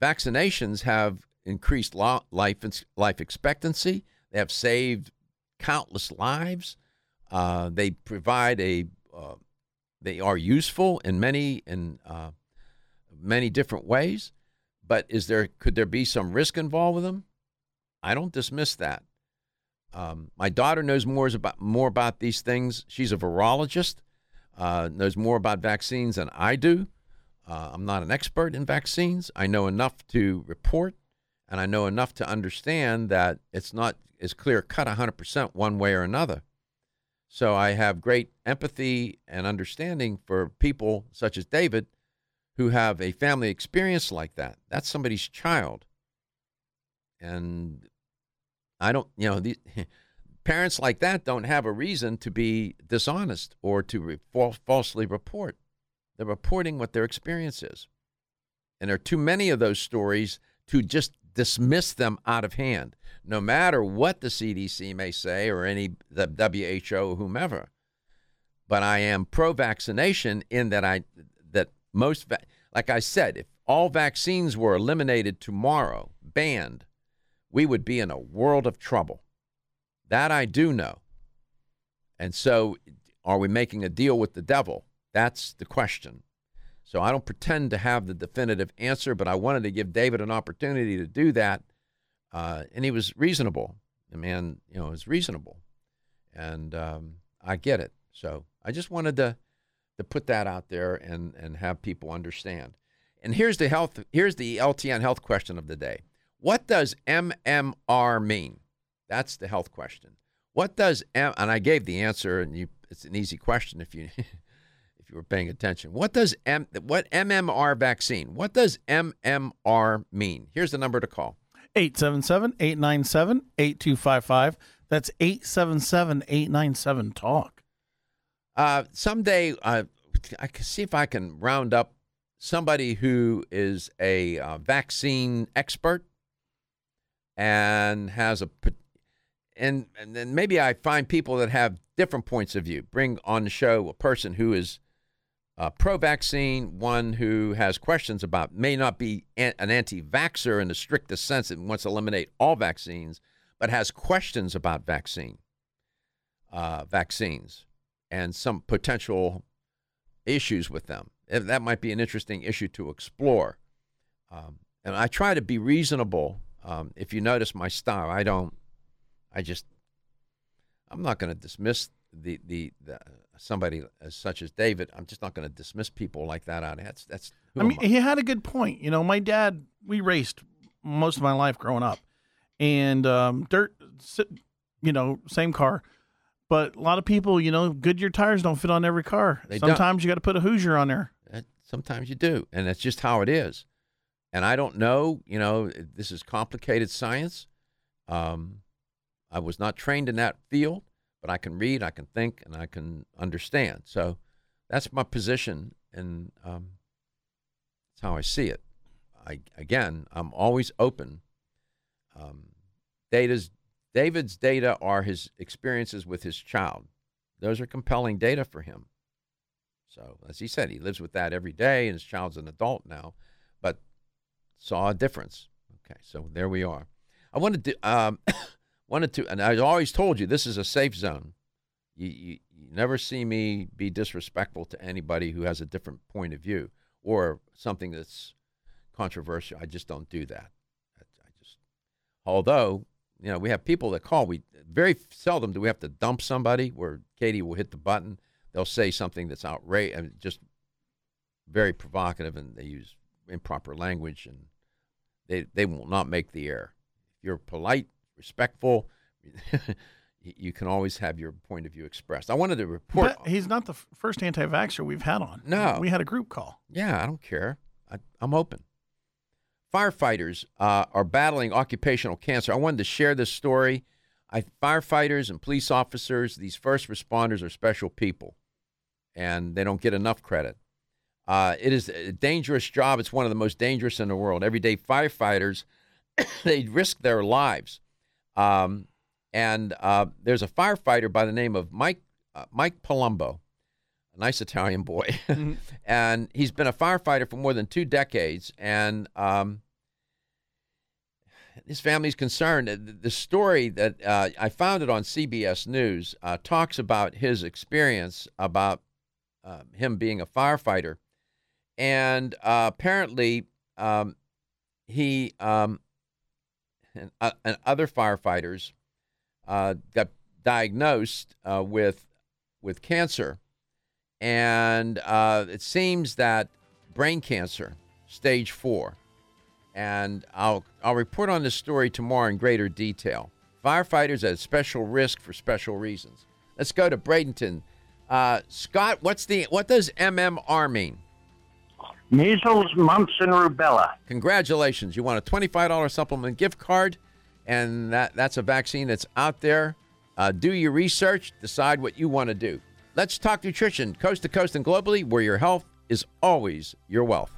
Vaccinations 0.00 0.82
have 0.82 1.27
increased 1.48 1.94
life 1.94 2.56
life 2.96 3.20
expectancy. 3.20 4.04
They 4.30 4.38
have 4.38 4.52
saved 4.52 5.10
countless 5.58 6.12
lives. 6.12 6.76
Uh, 7.30 7.70
they 7.72 7.90
provide 7.90 8.60
a 8.60 8.84
uh, 9.16 9.34
they 10.00 10.20
are 10.20 10.36
useful 10.36 11.00
in 11.04 11.18
many 11.18 11.62
in 11.66 11.98
uh, 12.06 12.30
many 13.20 13.50
different 13.50 13.86
ways. 13.86 14.32
But 14.86 15.06
is 15.08 15.26
there 15.26 15.48
could 15.58 15.74
there 15.74 15.86
be 15.86 16.04
some 16.04 16.32
risk 16.32 16.56
involved 16.56 16.96
with 16.96 17.04
them? 17.04 17.24
I 18.02 18.14
don't 18.14 18.32
dismiss 18.32 18.76
that. 18.76 19.02
Um, 19.92 20.30
my 20.36 20.48
daughter 20.48 20.82
knows 20.82 21.06
more 21.06 21.28
about 21.28 21.60
more 21.60 21.88
about 21.88 22.20
these 22.20 22.40
things. 22.40 22.84
She's 22.88 23.12
a 23.12 23.16
virologist, 23.16 23.96
uh, 24.56 24.88
knows 24.92 25.16
more 25.16 25.36
about 25.36 25.60
vaccines 25.60 26.16
than 26.16 26.30
I 26.32 26.56
do. 26.56 26.86
Uh, 27.46 27.70
I'm 27.72 27.86
not 27.86 28.02
an 28.02 28.10
expert 28.10 28.54
in 28.54 28.66
vaccines. 28.66 29.30
I 29.34 29.46
know 29.46 29.66
enough 29.66 30.06
to 30.08 30.44
report 30.46 30.94
and 31.48 31.60
I 31.60 31.66
know 31.66 31.86
enough 31.86 32.14
to 32.14 32.28
understand 32.28 33.08
that 33.08 33.38
it's 33.52 33.72
not 33.72 33.96
as 34.20 34.34
clear 34.34 34.62
cut 34.62 34.86
100% 34.86 35.54
one 35.54 35.78
way 35.78 35.94
or 35.94 36.02
another. 36.02 36.42
So 37.28 37.54
I 37.54 37.70
have 37.70 38.00
great 38.00 38.30
empathy 38.46 39.20
and 39.28 39.46
understanding 39.46 40.18
for 40.24 40.50
people 40.58 41.06
such 41.12 41.36
as 41.36 41.46
David 41.46 41.86
who 42.56 42.70
have 42.70 43.00
a 43.00 43.12
family 43.12 43.50
experience 43.50 44.10
like 44.10 44.34
that. 44.34 44.58
That's 44.68 44.88
somebody's 44.88 45.28
child. 45.28 45.84
And 47.20 47.86
I 48.80 48.92
don't, 48.92 49.08
you 49.16 49.28
know, 49.28 49.40
the, 49.40 49.56
parents 50.44 50.80
like 50.80 51.00
that 51.00 51.24
don't 51.24 51.44
have 51.44 51.66
a 51.66 51.72
reason 51.72 52.16
to 52.18 52.30
be 52.30 52.74
dishonest 52.86 53.54
or 53.62 53.82
to 53.84 54.00
re- 54.00 54.18
falsely 54.64 55.06
report. 55.06 55.56
They're 56.16 56.26
reporting 56.26 56.78
what 56.78 56.94
their 56.94 57.04
experience 57.04 57.62
is. 57.62 57.86
And 58.80 58.88
there 58.88 58.94
are 58.94 58.98
too 58.98 59.18
many 59.18 59.50
of 59.50 59.58
those 59.58 59.78
stories 59.78 60.40
to 60.68 60.82
just 60.82 61.12
dismiss 61.38 61.92
them 61.92 62.18
out 62.26 62.44
of 62.44 62.54
hand, 62.54 62.96
no 63.24 63.40
matter 63.40 63.80
what 63.80 64.20
the 64.20 64.26
CDC 64.26 64.92
may 64.96 65.12
say 65.12 65.48
or 65.48 65.64
any 65.64 65.90
the 66.10 66.26
WHO 66.26 67.14
whomever. 67.14 67.70
But 68.66 68.82
I 68.82 68.98
am 68.98 69.24
pro-vaccination 69.24 70.42
in 70.50 70.70
that 70.70 70.84
I 70.84 71.04
that 71.52 71.68
most 71.92 72.26
like 72.74 72.90
I 72.90 72.98
said, 72.98 73.36
if 73.36 73.46
all 73.68 73.88
vaccines 73.88 74.56
were 74.56 74.74
eliminated 74.74 75.40
tomorrow, 75.40 76.10
banned, 76.20 76.84
we 77.52 77.64
would 77.66 77.84
be 77.84 78.00
in 78.00 78.10
a 78.10 78.18
world 78.18 78.66
of 78.66 78.80
trouble. 78.80 79.22
That 80.08 80.32
I 80.32 80.44
do 80.44 80.72
know. 80.72 80.98
And 82.18 82.34
so, 82.34 82.76
are 83.24 83.38
we 83.38 83.46
making 83.46 83.84
a 83.84 83.88
deal 83.88 84.18
with 84.18 84.34
the 84.34 84.42
devil? 84.42 84.86
That's 85.14 85.52
the 85.52 85.64
question. 85.64 86.24
So 86.88 87.02
I 87.02 87.10
don't 87.10 87.26
pretend 87.26 87.70
to 87.72 87.76
have 87.76 88.06
the 88.06 88.14
definitive 88.14 88.70
answer, 88.78 89.14
but 89.14 89.28
I 89.28 89.34
wanted 89.34 89.62
to 89.64 89.70
give 89.70 89.92
David 89.92 90.22
an 90.22 90.30
opportunity 90.30 90.96
to 90.96 91.06
do 91.06 91.32
that. 91.32 91.62
Uh, 92.32 92.62
and 92.74 92.82
he 92.82 92.90
was 92.90 93.14
reasonable. 93.14 93.76
The 94.10 94.16
man, 94.16 94.62
you 94.72 94.80
know, 94.80 94.88
was 94.88 95.06
reasonable. 95.06 95.58
And 96.32 96.74
um, 96.74 97.16
I 97.44 97.56
get 97.56 97.80
it. 97.80 97.92
So 98.10 98.46
I 98.64 98.72
just 98.72 98.90
wanted 98.90 99.16
to 99.16 99.36
to 99.98 100.04
put 100.04 100.28
that 100.28 100.46
out 100.46 100.70
there 100.70 100.94
and 100.94 101.34
and 101.34 101.58
have 101.58 101.82
people 101.82 102.10
understand. 102.10 102.78
And 103.22 103.34
here's 103.34 103.58
the 103.58 103.68
health 103.68 104.02
here's 104.10 104.36
the 104.36 104.56
LTN 104.56 105.02
health 105.02 105.20
question 105.20 105.58
of 105.58 105.66
the 105.66 105.76
day. 105.76 106.04
What 106.40 106.66
does 106.66 106.96
MMR 107.06 108.24
mean? 108.24 108.60
That's 109.10 109.36
the 109.36 109.48
health 109.48 109.70
question. 109.72 110.12
What 110.54 110.74
does 110.74 111.04
M 111.14 111.34
and 111.36 111.50
I 111.50 111.58
gave 111.58 111.84
the 111.84 112.00
answer 112.00 112.40
and 112.40 112.56
you 112.56 112.68
it's 112.90 113.04
an 113.04 113.14
easy 113.14 113.36
question 113.36 113.82
if 113.82 113.94
you 113.94 114.08
if 115.08 115.12
you 115.12 115.16
were 115.16 115.24
paying 115.24 115.48
attention. 115.48 115.94
What 115.94 116.12
does 116.12 116.36
M 116.44 116.66
what 116.82 117.10
MMR 117.10 117.78
vaccine? 117.78 118.34
What 118.34 118.52
does 118.52 118.78
MMR 118.88 120.04
mean? 120.12 120.48
Here's 120.52 120.72
the 120.72 120.78
number 120.78 121.00
to 121.00 121.06
call. 121.06 121.38
877-897-8255. 121.76 124.54
That's 124.88 125.10
877-897 125.20 127.14
talk. 127.14 127.62
Uh, 128.56 128.84
someday, 128.92 129.54
uh, 129.62 129.84
I 130.38 130.46
can 130.48 130.64
see 130.64 130.82
if 130.82 130.92
I 130.94 131.06
can 131.06 131.38
round 131.38 131.72
up 131.72 131.94
somebody 132.38 132.94
who 132.94 133.44
is 133.50 133.90
a 134.00 134.38
uh, 134.38 134.58
vaccine 134.58 135.48
expert 135.54 136.04
and 137.36 138.10
has 138.10 138.42
a 138.42 138.50
and 139.56 139.86
and 139.98 140.14
then 140.16 140.34
maybe 140.34 140.60
I 140.60 140.74
find 140.74 141.08
people 141.08 141.36
that 141.36 141.50
have 141.50 141.78
different 141.96 142.26
points 142.26 142.56
of 142.56 142.64
view. 142.64 142.82
Bring 142.82 143.20
on 143.24 143.44
the 143.44 143.50
show 143.50 143.88
a 143.88 143.94
person 143.94 144.34
who 144.34 144.52
is 144.52 144.80
uh, 145.58 145.70
pro-vaccine, 145.70 146.78
one 146.78 147.14
who 147.14 147.54
has 147.54 147.78
questions 147.78 148.22
about 148.22 148.54
may 148.54 148.76
not 148.76 148.96
be 148.96 149.24
an, 149.36 149.52
an 149.58 149.70
anti-vaxxer 149.70 150.62
in 150.62 150.68
the 150.68 150.74
strictest 150.74 151.24
sense 151.24 151.50
and 151.50 151.68
wants 151.68 151.82
to 151.82 151.88
eliminate 151.88 152.30
all 152.38 152.54
vaccines, 152.54 153.20
but 153.58 153.68
has 153.68 153.90
questions 153.90 154.54
about 154.54 154.86
vaccine 154.86 155.38
uh, 156.52 156.84
vaccines 156.84 157.66
and 158.10 158.34
some 158.34 158.62
potential 158.66 159.42
issues 160.24 160.70
with 160.70 160.86
them. 160.86 161.10
That 161.28 161.60
might 161.60 161.80
be 161.80 161.92
an 161.92 162.00
interesting 162.00 162.42
issue 162.42 162.68
to 162.68 162.88
explore. 162.88 163.58
Um, 164.30 164.60
and 164.84 164.94
I 164.94 165.08
try 165.08 165.34
to 165.34 165.42
be 165.42 165.58
reasonable. 165.58 166.40
Um, 166.64 166.92
if 166.96 167.12
you 167.12 167.20
notice 167.20 167.54
my 167.54 167.68
style, 167.68 168.08
I 168.08 168.22
don't. 168.22 168.54
I 169.34 169.42
just. 169.42 169.66
I'm 170.90 171.02
not 171.02 171.18
going 171.18 171.28
to 171.28 171.38
dismiss 171.38 171.90
the, 172.12 172.38
the 172.46 172.72
the 172.82 172.98
somebody 173.38 173.82
as 174.00 174.14
such 174.14 174.42
as 174.42 174.50
David. 174.50 174.90
I'm 174.96 175.06
just 175.06 175.22
not 175.22 175.34
going 175.34 175.48
to 175.48 175.54
dismiss 175.54 175.90
people 175.90 176.26
like 176.26 176.44
that 176.44 176.62
out. 176.62 176.78
Of 176.78 176.84
that's 176.84 177.04
that's. 177.04 177.32
I 177.56 177.62
mean, 177.62 177.78
I? 177.80 177.86
he 177.86 177.94
had 177.94 178.18
a 178.18 178.22
good 178.22 178.44
point. 178.44 178.80
You 178.80 178.90
know, 178.90 179.02
my 179.02 179.18
dad. 179.18 179.64
We 179.86 180.00
raced 180.00 180.40
most 180.82 181.16
of 181.16 181.22
my 181.22 181.32
life 181.32 181.58
growing 181.58 181.82
up, 181.82 181.98
and 182.60 183.06
um, 183.06 183.46
dirt. 183.48 183.74
You 184.80 184.92
know, 184.92 185.18
same 185.26 185.52
car 185.52 185.82
but 186.48 186.76
a 186.76 186.80
lot 186.80 186.98
of 186.98 187.04
people, 187.04 187.40
you 187.40 187.50
know, 187.50 187.70
Goodyear 187.70 188.10
tires 188.10 188.42
don't 188.42 188.56
fit 188.56 188.70
on 188.70 188.84
every 188.84 189.04
car. 189.04 189.42
They 189.48 189.58
sometimes 189.58 190.02
don't. 190.02 190.04
you 190.04 190.08
got 190.08 190.14
to 190.14 190.20
put 190.20 190.36
a 190.36 190.40
Hoosier 190.40 190.76
on 190.76 190.88
there. 190.88 191.12
Sometimes 191.62 192.08
you 192.08 192.14
do, 192.14 192.48
and 192.50 192.66
that's 192.66 192.78
just 192.78 193.00
how 193.00 193.20
it 193.20 193.28
is. 193.28 193.66
And 194.32 194.42
I 194.42 194.56
don't 194.56 194.76
know, 194.76 195.20
you 195.26 195.38
know, 195.38 195.68
this 195.68 196.10
is 196.10 196.22
complicated 196.22 196.88
science. 196.88 197.46
Um, 198.08 198.62
I 199.30 199.40
was 199.40 199.58
not 199.58 199.76
trained 199.76 200.08
in 200.08 200.16
that 200.16 200.36
field, 200.48 200.84
but 201.20 201.30
I 201.30 201.38
can 201.38 201.58
read, 201.58 201.82
I 201.82 201.90
can 201.90 202.06
think, 202.06 202.42
and 202.44 202.56
I 202.56 202.66
can 202.66 203.06
understand. 203.18 203.82
So 203.84 204.18
that's 204.68 204.92
my 204.92 205.02
position, 205.02 205.74
and 205.92 206.32
um, 206.44 206.70
that's 207.90 208.02
how 208.02 208.16
I 208.16 208.20
see 208.20 208.46
it. 208.46 208.62
I 209.26 209.40
again, 209.56 210.06
I'm 210.12 210.32
always 210.32 210.70
open. 210.78 211.20
Um, 212.14 212.48
data's 213.10 213.50
David's 213.94 214.36
data 214.36 214.76
are 214.80 215.02
his 215.02 215.30
experiences 215.38 216.06
with 216.06 216.22
his 216.22 216.36
child. 216.36 216.86
Those 217.40 217.60
are 217.60 217.66
compelling 217.66 218.18
data 218.18 218.44
for 218.44 218.62
him. 218.62 218.86
So, 219.88 220.18
as 220.28 220.38
he 220.38 220.46
said, 220.46 220.70
he 220.70 220.78
lives 220.78 221.00
with 221.00 221.12
that 221.12 221.32
every 221.32 221.52
day, 221.52 221.88
and 221.88 221.94
his 221.94 222.04
child's 222.04 222.36
an 222.36 222.46
adult 222.46 222.84
now, 222.86 223.14
but 223.60 223.80
saw 224.58 224.90
a 224.90 224.94
difference. 224.94 225.48
Okay, 225.84 225.98
so 226.02 226.28
there 226.32 226.48
we 226.48 226.62
are. 226.62 226.86
I 227.32 227.38
wanted 227.38 227.64
to, 227.64 227.76
um, 227.82 228.18
wanted 228.88 229.12
to, 229.14 229.26
and 229.28 229.40
I 229.42 229.56
always 229.58 229.92
told 229.92 230.18
you 230.18 230.26
this 230.26 230.46
is 230.46 230.56
a 230.56 230.64
safe 230.64 230.94
zone. 230.94 231.34
You, 231.96 232.08
you, 232.08 232.38
you 232.56 232.68
never 232.72 232.98
see 232.98 233.24
me 233.24 233.68
be 233.76 233.90
disrespectful 233.90 234.64
to 234.66 234.82
anybody 234.82 235.32
who 235.32 235.42
has 235.42 235.60
a 235.60 235.66
different 235.66 236.06
point 236.08 236.32
of 236.32 236.40
view 236.40 236.70
or 237.02 237.40
something 237.54 237.90
that's 237.90 238.34
controversial. 238.96 239.58
I 239.60 239.66
just 239.66 239.88
don't 239.88 240.08
do 240.08 240.26
that. 240.26 240.50
I, 240.98 241.02
I 241.20 241.28
just, 241.40 241.58
although 242.24 242.86
you 243.20 243.30
know, 243.32 243.38
we 243.38 243.50
have 243.50 243.64
people 243.64 243.90
that 243.90 244.02
call. 244.02 244.26
We 244.26 244.42
very 244.70 244.96
seldom 245.10 245.52
do 245.52 245.60
we 245.60 245.68
have 245.68 245.80
to 245.80 245.88
dump 245.88 246.22
somebody 246.22 246.68
where 246.68 247.00
Katie 247.18 247.42
will 247.42 247.54
hit 247.54 247.70
the 247.70 247.76
button. 247.76 248.18
They'll 248.52 248.64
say 248.64 248.90
something 248.90 249.28
that's 249.28 249.44
outrageous, 249.44 250.00
mean, 250.00 250.12
just 250.20 250.40
very 251.50 251.72
provocative, 251.72 252.36
and 252.36 252.54
they 252.56 252.64
use 252.64 252.94
improper 253.28 253.74
language, 253.74 254.26
and 254.26 254.46
they 255.26 255.46
they 255.52 255.66
will 255.66 255.88
not 255.88 256.08
make 256.08 256.32
the 256.32 256.48
air. 256.48 256.74
If 257.18 257.24
you're 257.24 257.38
polite, 257.38 257.86
respectful, 258.18 258.88
you 260.22 260.52
can 260.52 260.66
always 260.66 260.98
have 260.98 261.18
your 261.18 261.32
point 261.32 261.64
of 261.64 261.72
view 261.72 261.86
expressed. 261.86 262.30
I 262.30 262.34
wanted 262.34 262.58
to 262.58 262.66
report. 262.66 263.14
But 263.16 263.28
he's 263.28 263.46
not 263.46 263.64
the 263.64 263.74
first 263.94 264.22
anti-vaxxer 264.22 264.84
we've 264.84 265.02
had 265.02 265.22
on. 265.22 265.42
No, 265.46 265.78
we 265.80 265.88
had 265.88 266.00
a 266.02 266.04
group 266.04 266.28
call. 266.28 266.60
Yeah, 266.68 267.02
I 267.02 267.06
don't 267.06 267.22
care. 267.22 267.58
I, 267.90 267.96
I'm 268.20 268.34
open 268.34 268.64
firefighters 269.72 270.44
uh, 270.58 270.86
are 270.92 271.04
battling 271.04 271.52
occupational 271.52 272.16
cancer. 272.16 272.52
I 272.52 272.56
wanted 272.56 272.78
to 272.78 272.84
share 272.84 273.14
this 273.14 273.30
story. 273.30 273.84
I, 274.30 274.44
firefighters 274.62 275.30
and 275.30 275.40
police 275.40 275.70
officers, 275.70 276.36
these 276.36 276.56
first 276.56 276.88
responders 276.88 277.42
are 277.42 277.48
special 277.48 277.88
people, 277.88 278.36
and 279.14 279.54
they 279.54 279.64
don't 279.64 279.80
get 279.80 279.94
enough 279.94 280.22
credit. 280.22 280.56
Uh, 281.26 281.56
it 281.60 281.72
is 281.72 281.88
a 281.88 282.12
dangerous 282.12 282.68
job. 282.68 282.98
It's 283.00 283.12
one 283.12 283.26
of 283.26 283.30
the 283.30 283.36
most 283.36 283.58
dangerous 283.58 284.00
in 284.00 284.08
the 284.08 284.16
world. 284.16 284.42
Every 284.42 284.60
day, 284.60 284.76
firefighters 284.76 285.64
they 286.44 286.64
risk 286.64 287.00
their 287.00 287.22
lives. 287.22 287.80
Um, 288.38 288.86
and 289.32 289.74
uh, 289.80 290.06
there's 290.22 290.42
a 290.42 290.48
firefighter 290.48 291.12
by 291.12 291.26
the 291.26 291.32
name 291.32 291.56
of 291.56 291.72
Mike 291.72 292.00
uh, 292.34 292.44
Mike 292.52 292.82
Palumbo, 292.82 293.40
a 294.14 294.20
nice 294.20 294.40
Italian 294.40 294.82
boy, 294.82 295.06
mm-hmm. 295.28 295.54
and 295.84 296.28
he's 296.32 296.52
been 296.52 296.68
a 296.68 296.72
firefighter 296.72 297.28
for 297.28 297.36
more 297.36 297.52
than 297.52 297.66
two 297.66 297.84
decades. 297.84 298.52
And 298.56 299.08
um, 299.16 299.62
his 301.66 301.80
family's 301.80 302.14
concerned. 302.14 302.68
The 303.02 303.10
story 303.10 303.70
that 303.70 304.04
uh, 304.04 304.30
I 304.38 304.48
found 304.50 304.84
it 304.84 304.90
on 304.90 305.02
CBS 305.02 305.66
News 305.66 306.14
uh, 306.22 306.38
talks 306.42 306.78
about 306.78 307.16
his 307.16 307.42
experience 307.42 308.28
about 308.38 308.82
uh, 309.42 309.62
him 309.74 309.96
being 309.96 310.20
a 310.20 310.26
firefighter, 310.26 310.96
and 311.76 312.36
uh, 312.42 312.70
apparently 312.72 313.46
um, 313.76 314.14
he 314.86 315.32
um, 315.40 315.80
and, 316.94 317.10
uh, 317.20 317.32
and, 317.44 317.56
other 317.64 317.86
firefighters 317.86 318.72
uh, 319.46 319.74
got 319.94 320.08
diagnosed 320.44 321.34
with 321.44 322.06
with 322.62 322.82
cancer, 322.82 323.38
and 324.20 324.98
it 324.98 325.62
seems 325.62 326.16
that 326.16 326.48
brain 326.94 327.20
cancer, 327.20 327.76
stage 328.06 328.50
four 328.50 328.96
and 329.78 330.24
I'll 330.34 330.64
I'll 330.82 330.96
report 330.96 331.30
on 331.30 331.44
this 331.44 331.54
story 331.54 331.88
tomorrow 331.88 332.28
in 332.28 332.36
greater 332.36 332.68
detail. 332.68 333.30
Firefighters 333.64 334.28
at 334.28 334.40
special 334.40 334.84
risk 334.84 335.20
for 335.20 335.32
special 335.32 335.76
reasons. 335.76 336.26
Let's 336.56 336.72
go 336.72 336.88
to 336.88 336.98
Bradenton. 336.98 337.62
Uh, 338.10 338.40
Scott, 338.48 338.98
what's 339.02 339.24
the 339.24 339.46
what 339.50 339.68
does 339.68 339.90
MMR 339.96 340.70
mean? 340.70 340.98
Measles, 342.10 342.74
mumps, 342.76 343.12
and 343.20 343.32
rubella. 343.32 343.92
Congratulations! 344.06 344.96
You 344.96 345.02
want 345.02 345.18
a 345.18 345.20
twenty-five 345.20 345.68
dollar 345.68 345.88
supplement 345.88 346.38
gift 346.38 346.58
card, 346.58 346.96
and 347.46 347.92
that 347.92 348.14
that's 348.14 348.36
a 348.36 348.42
vaccine 348.42 348.88
that's 348.88 349.06
out 349.16 349.40
there. 349.40 349.76
Uh, 350.16 350.32
do 350.32 350.52
your 350.52 350.72
research, 350.72 351.32
decide 351.40 351.80
what 351.80 351.98
you 351.98 352.08
want 352.08 352.28
to 352.28 352.34
do. 352.34 352.60
Let's 352.96 353.18
talk 353.18 353.44
nutrition, 353.44 353.94
coast 353.94 354.22
to 354.22 354.28
coast 354.28 354.56
and 354.56 354.64
globally, 354.64 355.04
where 355.04 355.22
your 355.22 355.38
health 355.38 355.64
is 355.88 356.04
always 356.22 356.74
your 356.88 357.04
wealth. 357.04 357.37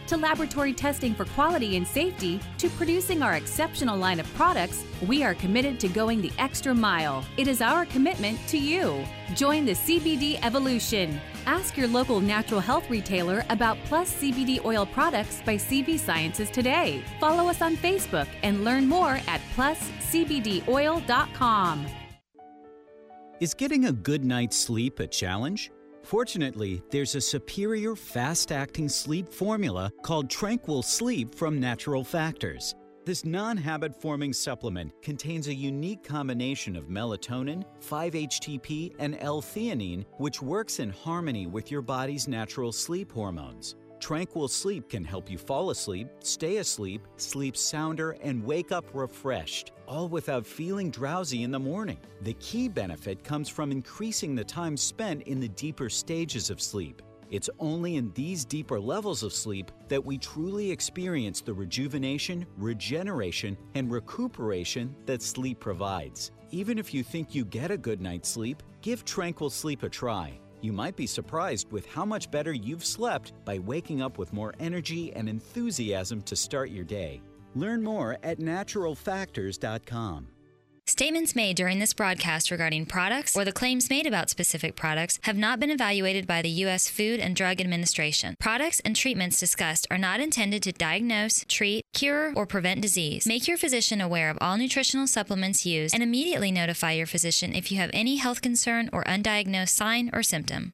to 0.11 0.17
laboratory 0.17 0.73
testing 0.73 1.15
for 1.15 1.23
quality 1.23 1.77
and 1.77 1.87
safety 1.87 2.41
to 2.57 2.69
producing 2.71 3.23
our 3.23 3.35
exceptional 3.35 3.97
line 3.97 4.19
of 4.19 4.27
products, 4.33 4.83
we 5.07 5.23
are 5.23 5.33
committed 5.35 5.79
to 5.79 5.87
going 5.87 6.21
the 6.21 6.33
extra 6.37 6.73
mile. 6.73 7.23
It 7.37 7.47
is 7.47 7.61
our 7.61 7.85
commitment 7.85 8.37
to 8.49 8.57
you. 8.57 9.05
Join 9.35 9.63
the 9.63 9.71
CBD 9.71 10.37
evolution. 10.43 11.21
Ask 11.45 11.77
your 11.77 11.87
local 11.87 12.19
natural 12.19 12.59
health 12.59 12.89
retailer 12.89 13.45
about 13.49 13.77
Plus 13.85 14.13
CBD 14.15 14.61
oil 14.65 14.85
products 14.85 15.41
by 15.45 15.55
CV 15.55 15.97
Sciences 15.97 16.49
today. 16.49 17.01
Follow 17.21 17.47
us 17.47 17.61
on 17.61 17.77
Facebook 17.77 18.27
and 18.43 18.65
learn 18.65 18.89
more 18.89 19.21
at 19.27 19.39
pluscbdoil.com. 19.55 21.87
Is 23.39 23.53
getting 23.53 23.85
a 23.85 23.93
good 23.93 24.25
night's 24.25 24.57
sleep 24.57 24.99
a 24.99 25.07
challenge? 25.07 25.71
Fortunately, 26.03 26.81
there's 26.89 27.15
a 27.15 27.21
superior 27.21 27.95
fast 27.95 28.51
acting 28.51 28.89
sleep 28.89 29.31
formula 29.31 29.91
called 30.01 30.29
Tranquil 30.29 30.81
Sleep 30.81 31.33
from 31.35 31.59
Natural 31.59 32.03
Factors. 32.03 32.75
This 33.03 33.25
non 33.25 33.57
habit 33.57 33.99
forming 33.99 34.31
supplement 34.31 34.93
contains 35.01 35.47
a 35.47 35.53
unique 35.53 36.03
combination 36.03 36.75
of 36.75 36.85
melatonin, 36.85 37.63
5 37.79 38.13
HTP, 38.13 38.93
and 38.99 39.17
L 39.19 39.41
theanine, 39.41 40.05
which 40.17 40.41
works 40.41 40.79
in 40.79 40.91
harmony 40.91 41.47
with 41.47 41.71
your 41.71 41.81
body's 41.81 42.27
natural 42.27 42.71
sleep 42.71 43.11
hormones. 43.11 43.75
Tranquil 44.01 44.47
Sleep 44.47 44.89
can 44.89 45.05
help 45.05 45.29
you 45.29 45.37
fall 45.37 45.69
asleep, 45.69 46.07
stay 46.21 46.57
asleep, 46.57 47.03
sleep 47.17 47.55
sounder, 47.55 48.17
and 48.23 48.43
wake 48.43 48.71
up 48.71 48.83
refreshed, 48.95 49.73
all 49.87 50.09
without 50.09 50.43
feeling 50.43 50.89
drowsy 50.89 51.43
in 51.43 51.51
the 51.51 51.59
morning. 51.59 51.99
The 52.21 52.33
key 52.33 52.67
benefit 52.67 53.23
comes 53.23 53.47
from 53.47 53.71
increasing 53.71 54.33
the 54.33 54.43
time 54.43 54.75
spent 54.75 55.21
in 55.27 55.39
the 55.39 55.49
deeper 55.49 55.87
stages 55.87 56.49
of 56.49 56.59
sleep. 56.59 57.03
It's 57.29 57.49
only 57.59 57.95
in 57.95 58.11
these 58.13 58.43
deeper 58.43 58.79
levels 58.79 59.21
of 59.21 59.33
sleep 59.33 59.71
that 59.87 60.03
we 60.03 60.17
truly 60.17 60.71
experience 60.71 61.41
the 61.41 61.53
rejuvenation, 61.53 62.47
regeneration, 62.57 63.55
and 63.75 63.91
recuperation 63.91 64.95
that 65.05 65.21
sleep 65.21 65.59
provides. 65.59 66.31
Even 66.49 66.79
if 66.79 66.91
you 66.91 67.03
think 67.03 67.35
you 67.35 67.45
get 67.45 67.69
a 67.69 67.77
good 67.77 68.01
night's 68.01 68.29
sleep, 68.29 68.63
give 68.81 69.05
Tranquil 69.05 69.51
Sleep 69.51 69.83
a 69.83 69.89
try. 69.89 70.39
You 70.61 70.71
might 70.71 70.95
be 70.95 71.07
surprised 71.07 71.71
with 71.71 71.85
how 71.87 72.05
much 72.05 72.31
better 72.31 72.53
you've 72.53 72.85
slept 72.85 73.33
by 73.45 73.59
waking 73.59 74.01
up 74.01 74.17
with 74.17 74.33
more 74.33 74.53
energy 74.59 75.11
and 75.13 75.27
enthusiasm 75.27 76.21
to 76.23 76.35
start 76.35 76.69
your 76.69 76.85
day. 76.85 77.21
Learn 77.55 77.83
more 77.83 78.17
at 78.23 78.39
naturalfactors.com. 78.39 80.27
Statements 80.91 81.37
made 81.37 81.55
during 81.55 81.79
this 81.79 81.93
broadcast 81.93 82.51
regarding 82.51 82.85
products 82.85 83.33
or 83.33 83.45
the 83.45 83.53
claims 83.53 83.89
made 83.89 84.05
about 84.05 84.29
specific 84.29 84.75
products 84.75 85.19
have 85.23 85.37
not 85.37 85.57
been 85.57 85.69
evaluated 85.69 86.27
by 86.27 86.41
the 86.41 86.49
U.S. 86.65 86.89
Food 86.89 87.21
and 87.21 87.33
Drug 87.33 87.61
Administration. 87.61 88.35
Products 88.41 88.81
and 88.81 88.93
treatments 88.93 89.39
discussed 89.39 89.87
are 89.89 89.97
not 89.97 90.19
intended 90.19 90.61
to 90.63 90.73
diagnose, 90.73 91.45
treat, 91.47 91.85
cure, 91.93 92.33
or 92.35 92.45
prevent 92.45 92.81
disease. 92.81 93.25
Make 93.25 93.47
your 93.47 93.57
physician 93.57 94.01
aware 94.01 94.29
of 94.29 94.37
all 94.41 94.57
nutritional 94.57 95.07
supplements 95.07 95.65
used 95.65 95.93
and 95.93 96.03
immediately 96.03 96.51
notify 96.51 96.91
your 96.91 97.07
physician 97.07 97.55
if 97.55 97.71
you 97.71 97.77
have 97.77 97.91
any 97.93 98.17
health 98.17 98.41
concern 98.41 98.89
or 98.91 99.05
undiagnosed 99.05 99.69
sign 99.69 100.09
or 100.11 100.21
symptom. 100.21 100.73